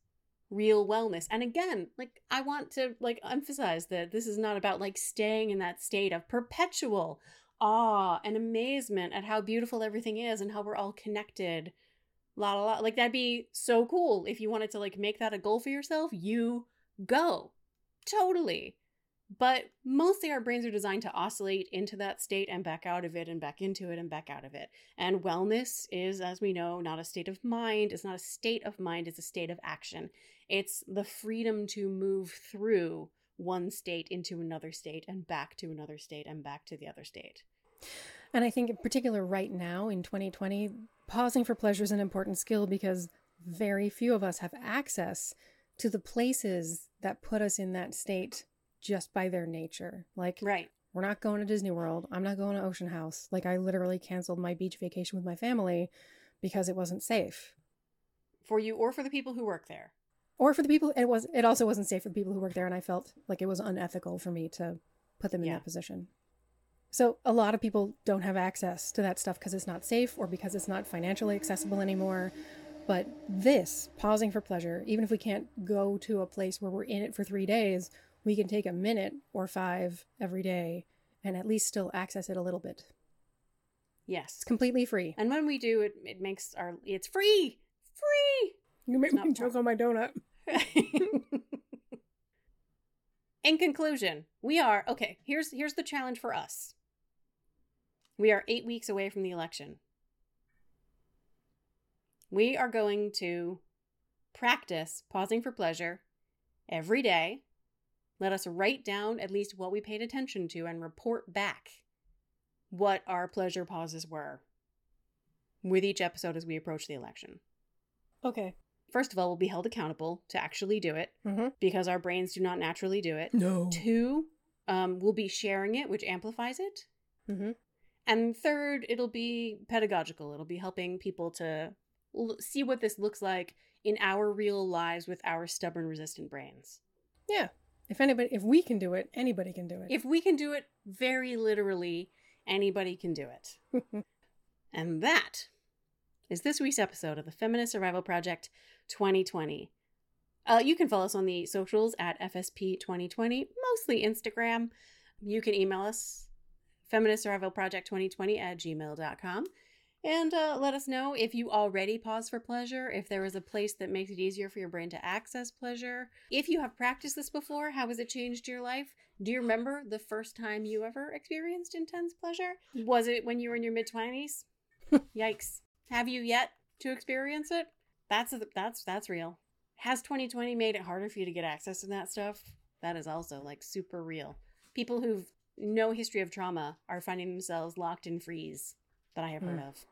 real 0.49 0.88
wellness. 0.88 1.28
And 1.32 1.41
again 1.43 1.88
like 1.97 2.21
i 2.30 2.41
want 2.41 2.71
to 2.71 2.95
like 2.99 3.19
emphasize 3.30 3.88
that 3.88 4.11
this 4.11 4.28
is 4.28 4.38
not 4.38 4.57
about 4.57 4.80
like 4.80 4.97
staying 4.97 5.49
in 5.49 5.59
that 5.59 5.82
state 5.82 6.13
of 6.13 6.28
perpetual 6.28 7.19
awe 7.61 8.19
and 8.23 8.36
amazement 8.36 9.13
at 9.13 9.23
how 9.23 9.41
beautiful 9.41 9.82
everything 9.82 10.17
is 10.17 10.41
and 10.41 10.51
how 10.51 10.61
we're 10.61 10.76
all 10.76 10.91
connected. 10.91 11.71
La 12.36 12.53
la 12.53 12.65
la. 12.65 12.80
Like 12.80 12.95
that'd 12.95 13.11
be 13.11 13.47
so 13.51 13.86
cool 13.86 14.26
if 14.28 14.39
you 14.39 14.49
wanted 14.49 14.71
to 14.71 14.80
like 14.80 14.97
make 14.97 15.19
that 15.19 15.34
a 15.34 15.38
goal 15.38 15.59
for 15.59 15.69
yourself 15.69 16.11
you 16.13 16.65
go. 17.05 17.51
Totally 18.05 18.76
but 19.39 19.63
mostly 19.84 20.32
our 20.32 20.39
brains 20.39 20.65
are 20.65 20.71
designed 20.71 21.01
to 21.01 21.13
oscillate 21.13 21.67
into 21.71 21.95
that 21.97 22.21
state 22.21 22.47
and 22.51 22.63
back 22.63 22.86
out 22.86 23.05
of 23.05 23.15
it 23.15 23.28
and 23.28 23.41
back 23.41 23.61
into 23.61 23.89
it 23.91 23.97
and 23.97 24.09
back 24.09 24.30
out 24.30 24.45
of 24.45 24.53
it. 24.53 24.69
And 24.97 25.21
wellness 25.21 25.88
is, 25.91 26.21
as 26.21 26.41
we 26.41 26.53
know, 26.53 26.80
not 26.80 26.99
a 26.99 27.03
state 27.03 27.28
of 27.28 27.43
mind. 27.43 27.91
It's 27.91 28.03
not 28.03 28.15
a 28.15 28.19
state 28.19 28.65
of 28.65 28.80
mind, 28.80 29.07
it's 29.07 29.19
a 29.19 29.23
state 29.23 29.49
of 29.49 29.59
action. 29.63 30.09
It's 30.47 30.84
the 30.88 31.03
freedom 31.03 31.65
to 31.67 31.89
move 31.89 32.32
through 32.51 33.09
one 33.38 33.71
state 33.71 34.07
into 34.09 34.39
another 34.39 34.71
state 34.71 35.05
and 35.07 35.28
back 35.28 35.57
to 35.57 35.71
another 35.71 35.97
state 35.97 36.28
and 36.28 36.43
back 36.43 36.65
to 36.65 36.78
the 36.78 36.88
other 36.88 37.03
state. 37.03 37.43
And 38.34 38.43
I 38.43 38.49
think, 38.49 38.69
in 38.69 38.78
particular, 38.78 39.26
right 39.26 39.51
now 39.51 39.89
in 39.89 40.03
2020, 40.03 40.71
pausing 41.07 41.43
for 41.43 41.55
pleasure 41.55 41.84
is 41.84 41.91
an 41.91 41.99
important 41.99 42.38
skill 42.38 42.67
because 42.67 43.09
very 43.45 43.89
few 43.89 44.13
of 44.13 44.23
us 44.23 44.39
have 44.39 44.53
access 44.63 45.34
to 45.78 45.89
the 45.89 45.99
places 45.99 46.89
that 47.01 47.21
put 47.21 47.41
us 47.41 47.59
in 47.59 47.73
that 47.73 47.93
state 47.93 48.45
just 48.86 49.13
by 49.13 49.27
their 49.29 49.45
nature. 49.47 50.05
Like, 50.15 50.39
Right. 50.41 50.69
we're 50.93 51.01
not 51.01 51.19
going 51.19 51.39
to 51.39 51.45
Disney 51.45 51.71
World. 51.71 52.07
I'm 52.11 52.23
not 52.23 52.38
going 52.38 52.55
to 52.55 52.63
Ocean 52.63 52.88
House. 52.89 53.27
Like, 53.31 53.45
I 53.45 53.57
literally 53.57 53.97
canceled 53.97 54.38
my 54.39 54.53
beach 54.53 54.77
vacation 54.77 55.17
with 55.17 55.25
my 55.25 55.36
family 55.36 55.89
because 56.41 56.69
it 56.69 56.75
wasn't 56.75 57.01
safe. 57.01 57.53
For 58.43 58.59
you 58.59 58.75
or 58.75 58.91
for 58.91 59.01
the 59.01 59.09
people 59.09 59.33
who 59.33 59.43
work 59.43 59.67
there. 59.67 59.91
Or 60.38 60.53
for 60.53 60.61
the 60.61 60.67
people, 60.69 60.93
it 60.95 61.05
was. 61.05 61.25
It 61.33 61.45
also 61.45 61.65
wasn't 61.65 61.88
safe 61.88 62.03
for 62.03 62.09
the 62.09 62.15
people 62.15 62.33
who 62.33 62.39
work 62.41 62.53
there, 62.53 62.65
and 62.65 62.75
I 62.75 62.81
felt 62.81 63.13
like 63.27 63.41
it 63.41 63.45
was 63.47 63.59
unethical 63.59 64.19
for 64.19 64.31
me 64.31 64.49
to 64.49 64.79
put 65.17 65.31
them 65.31 65.41
in 65.41 65.47
Yeah. 65.47 65.53
that 65.55 65.63
position. 65.63 66.07
So 66.91 67.17
a 67.25 67.33
lot 67.33 67.55
of 67.55 67.61
people 67.61 67.95
don't 68.05 68.21
have 68.21 68.38
access 68.38 68.91
to 68.91 69.01
that 69.01 69.17
stuff 69.17 69.39
because 69.39 69.53
it's 69.53 69.65
not 69.67 69.83
safe 69.86 70.17
or 70.17 70.27
because 70.27 70.53
it's 70.53 70.67
not 70.67 70.86
financially 70.86 71.36
accessible 71.36 71.81
anymore. 71.81 72.31
But 72.86 73.07
this, 73.27 73.89
pausing 73.97 74.29
for 74.29 74.41
pleasure, 74.41 74.83
even 74.86 75.03
if 75.03 75.09
we 75.09 75.17
can't 75.17 75.65
go 75.65 75.97
to 75.99 76.21
a 76.21 76.27
place 76.27 76.61
where 76.61 76.69
we're 76.69 76.83
in 76.83 77.01
it 77.01 77.15
for 77.15 77.23
three 77.23 77.45
days, 77.45 77.89
we 78.26 78.36
can 78.36 78.47
take 78.47 78.65
a 78.65 78.73
minute 78.73 79.13
or 79.32 79.47
five 79.47 80.05
every 80.19 80.41
day 80.41 80.86
and 81.23 81.38
at 81.38 81.47
least 81.47 81.67
still 81.67 81.91
access 81.93 82.30
it 82.30 82.36
a 82.38 82.41
little 82.41 82.59
bit. 82.59 82.86
Yes. 84.07 84.34
It's 84.36 84.43
completely 84.43 84.86
free. 84.86 85.15
And 85.17 85.30
when 85.30 85.45
we 85.45 85.57
do, 85.57 85.82
it, 85.82 85.93
it 86.03 86.21
makes 86.21 86.53
our. 86.55 86.76
It's 86.84 87.07
free! 87.07 87.59
Free! 87.93 88.53
You 88.88 88.99
make 88.99 89.13
me 89.13 89.34
choke 89.34 89.55
on 89.55 89.63
my 89.63 89.76
donut. 89.76 90.11
In 93.43 93.57
conclusion, 93.57 94.26
we 94.41 94.59
are 94.59 94.84
okay, 94.88 95.19
here's 95.23 95.51
here's 95.51 95.76
the 95.76 95.84
challenge 95.84 96.19
for 96.19 96.34
us. 96.34 96.73
We 98.17 98.32
are 98.32 98.43
8 98.47 98.65
weeks 98.65 98.89
away 98.89 99.09
from 99.09 99.23
the 99.23 99.32
election. 99.32 99.78
We 102.32 102.57
are 102.57 102.69
going 102.69 103.11
to 103.17 103.59
practice 104.34 105.03
pausing 105.11 105.41
for 105.41 105.51
pleasure 105.51 106.01
every 106.69 107.01
day. 107.01 107.41
Let 108.20 108.32
us 108.34 108.47
write 108.47 108.86
down 108.86 109.20
at 109.20 109.32
least 109.32 109.57
what 109.57 109.72
we 109.72 109.82
paid 109.82 110.01
attention 110.01 110.47
to 110.49 110.66
and 110.66 110.82
report 110.82 111.32
back 111.34 111.70
what 112.70 113.01
our 113.07 113.28
pleasure 113.28 113.66
pauses 113.66 114.07
were 114.07 114.41
with 115.63 115.84
each 115.84 116.01
episode 116.01 116.38
as 116.38 116.45
we 116.45 116.55
approach 116.55 116.88
the 116.88 116.93
election. 116.93 117.39
Okay. 118.24 118.55
First 118.91 119.11
of 119.11 119.20
all, 119.20 119.28
we'll 119.30 119.36
be 119.38 119.47
held 119.47 119.66
accountable 119.66 120.24
to 120.30 120.41
actually 120.41 120.80
do 120.80 120.95
it 120.95 121.11
Mm-hmm. 121.28 121.47
because 121.59 121.88
our 121.88 121.99
brains 121.99 122.34
do 122.34 122.41
not 122.41 122.59
naturally 122.59 123.01
do 123.01 123.18
it. 123.18 123.34
No. 123.34 123.70
Two, 123.72 124.26
um, 124.68 124.99
we'll 124.99 125.13
be 125.13 125.28
sharing 125.28 125.76
it, 125.76 125.89
which 125.89 126.03
amplifies 126.03 126.59
it. 126.59 126.80
Mm-hmm. 127.30 127.51
And 128.07 128.38
third, 128.38 128.86
it'll 128.88 129.07
be 129.07 129.57
pedagogical. 129.68 130.32
It'll 130.34 130.45
be 130.45 130.57
helping 130.57 130.99
people 130.99 131.32
to 131.32 131.74
l- 132.16 132.38
see 132.39 132.63
what 132.63 132.80
this 132.80 132.99
looks 132.99 133.22
like 133.22 133.55
in 133.84 133.97
our 133.99 134.32
real 134.32 134.68
lives 134.68 135.07
with 135.07 135.20
our 135.26 135.47
stubborn, 135.47 135.86
resistant 135.88 136.30
brains. 136.30 136.80
Yeah. 137.28 137.49
If 137.89 138.01
anybody, 138.01 138.29
if 138.31 138.41
we 138.41 138.61
can 138.61 138.79
do 138.79 138.93
it, 138.93 139.09
anybody 139.13 139.53
can 139.53 139.67
do 139.67 139.81
it. 139.81 139.88
If 139.89 140.03
we 140.03 140.21
can 140.21 140.36
do 140.36 140.53
it 140.53 140.65
very 140.86 141.38
literally, 141.38 142.09
anybody 142.47 142.95
can 142.95 143.13
do 143.13 143.27
it. 143.29 144.03
And 144.75 145.01
that 145.01 145.47
is 146.29 146.41
this 146.41 146.59
week's 146.59 146.79
episode 146.79 147.17
of 147.17 147.23
the 147.23 147.31
Feminist 147.31 147.71
Survival 147.71 148.01
Project 148.01 148.49
2020. 148.89 149.71
Uh, 150.45 150.61
you 150.63 150.75
can 150.75 150.89
follow 150.89 151.05
us 151.05 151.15
on 151.15 151.25
the 151.25 151.45
socials 151.45 151.95
at 151.97 152.19
FSP 152.19 152.77
2020, 152.77 153.47
mostly 153.71 154.03
Instagram. 154.03 154.69
You 155.21 155.41
can 155.41 155.55
email 155.55 155.79
us, 155.79 156.27
Feminist 156.91 157.23
Survival 157.23 157.51
Project 157.51 157.88
2020 157.88 158.38
at 158.38 158.57
gmail.com. 158.57 159.45
And 160.06 160.36
uh, 160.36 160.58
let 160.60 160.76
us 160.76 160.88
know 160.88 161.16
if 161.16 161.34
you 161.34 161.49
already 161.49 161.97
pause 161.97 162.30
for 162.30 162.39
pleasure, 162.39 162.91
if 162.91 163.10
there 163.10 163.26
is 163.26 163.34
a 163.34 163.41
place 163.41 163.74
that 163.80 163.89
makes 163.89 164.12
it 164.12 164.20
easier 164.20 164.51
for 164.51 164.60
your 164.60 164.70
brain 164.70 164.88
to 164.91 165.03
access 165.03 165.49
pleasure. 165.49 166.10
If 166.30 166.47
you 166.47 166.62
have 166.62 166.78
practiced 166.78 167.16
this 167.16 167.32
before, 167.32 167.72
how 167.72 167.88
has 167.88 167.97
it 167.97 168.08
changed 168.08 168.47
your 168.47 168.62
life? 168.62 168.93
Do 169.24 169.32
you 169.32 169.41
remember 169.41 169.82
the 169.89 169.97
first 169.97 170.36
time 170.36 170.64
you 170.64 170.84
ever 170.84 171.12
experienced 171.12 171.74
intense 171.74 172.14
pleasure? 172.14 172.53
Was 172.76 173.08
it 173.08 173.26
when 173.26 173.39
you 173.39 173.49
were 173.49 173.56
in 173.56 173.64
your 173.64 173.74
mid 173.74 173.89
20s? 173.91 174.43
Yikes. 175.18 175.62
Have 175.89 176.08
you 176.08 176.22
yet 176.22 176.51
to 176.82 176.91
experience 176.91 177.49
it? 177.49 177.66
That's 178.08 178.32
that's 178.53 178.84
that's 178.84 179.10
real. 179.10 179.39
Has 179.78 180.03
2020 180.03 180.53
made 180.53 180.76
it 180.76 180.84
harder 180.84 181.10
for 181.10 181.18
you 181.18 181.26
to 181.26 181.32
get 181.32 181.43
access 181.43 181.82
to 181.82 181.88
that 181.88 182.12
stuff? 182.12 182.43
That 182.84 182.95
is 182.95 183.08
also 183.08 183.41
like 183.41 183.64
super 183.64 184.03
real. 184.03 184.38
People 184.76 185.01
who've 185.01 185.26
no 185.58 185.93
history 185.93 186.22
of 186.22 186.30
trauma 186.30 186.78
are 186.88 187.01
finding 187.01 187.32
themselves 187.32 187.76
locked 187.78 188.06
in 188.06 188.20
freeze 188.20 188.76
that 189.16 189.26
I 189.26 189.30
have 189.30 189.41
heard 189.41 189.60
Mm. 189.60 189.70
of. 189.70 189.86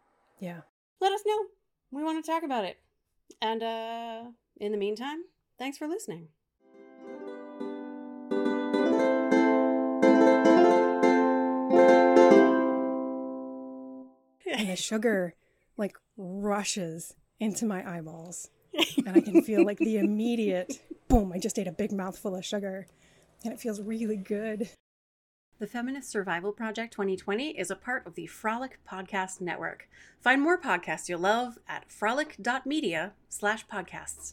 Yeah. 0.44 0.62
Let 1.00 1.14
us 1.14 1.22
know. 1.26 1.46
We 1.92 2.04
want 2.04 2.24
to 2.24 2.30
talk 2.30 2.44
about 2.44 2.66
it. 2.66 2.78
And 3.42 3.64
uh 3.64 4.24
in 4.58 4.72
the 4.72 4.78
meantime, 4.78 5.24
thanks 5.58 5.78
for 5.78 5.88
listening. 5.88 6.28
and 14.56 14.70
the 14.70 14.76
sugar 14.76 15.34
like 15.78 15.98
rushes 16.16 17.16
into 17.40 17.66
my 17.66 17.82
eyeballs 17.90 18.50
and 18.98 19.18
i 19.18 19.20
can 19.20 19.42
feel 19.42 19.66
like 19.66 19.80
the 19.80 19.98
immediate 19.98 20.80
boom 21.08 21.32
i 21.34 21.40
just 21.40 21.58
ate 21.58 21.68
a 21.68 21.72
big 21.72 21.92
mouthful 21.92 22.36
of 22.36 22.46
sugar 22.46 22.86
and 23.44 23.52
it 23.52 23.60
feels 23.60 23.82
really 23.82 24.16
good 24.16 24.70
The 25.64 25.70
Feminist 25.70 26.10
Survival 26.10 26.52
Project 26.52 26.92
2020 26.92 27.52
is 27.52 27.72
a 27.72 27.78
part 27.78 28.06
of 28.06 28.16
the 28.16 28.28
Frolic 28.28 28.80
Podcast 28.86 29.40
Network. 29.40 29.88
Find 30.20 30.42
more 30.42 30.60
podcasts 30.60 31.08
you'll 31.08 31.20
love 31.20 31.58
at 31.70 31.90
frolic.media 31.90 33.14
slash 33.30 33.66
podcasts. 33.68 34.32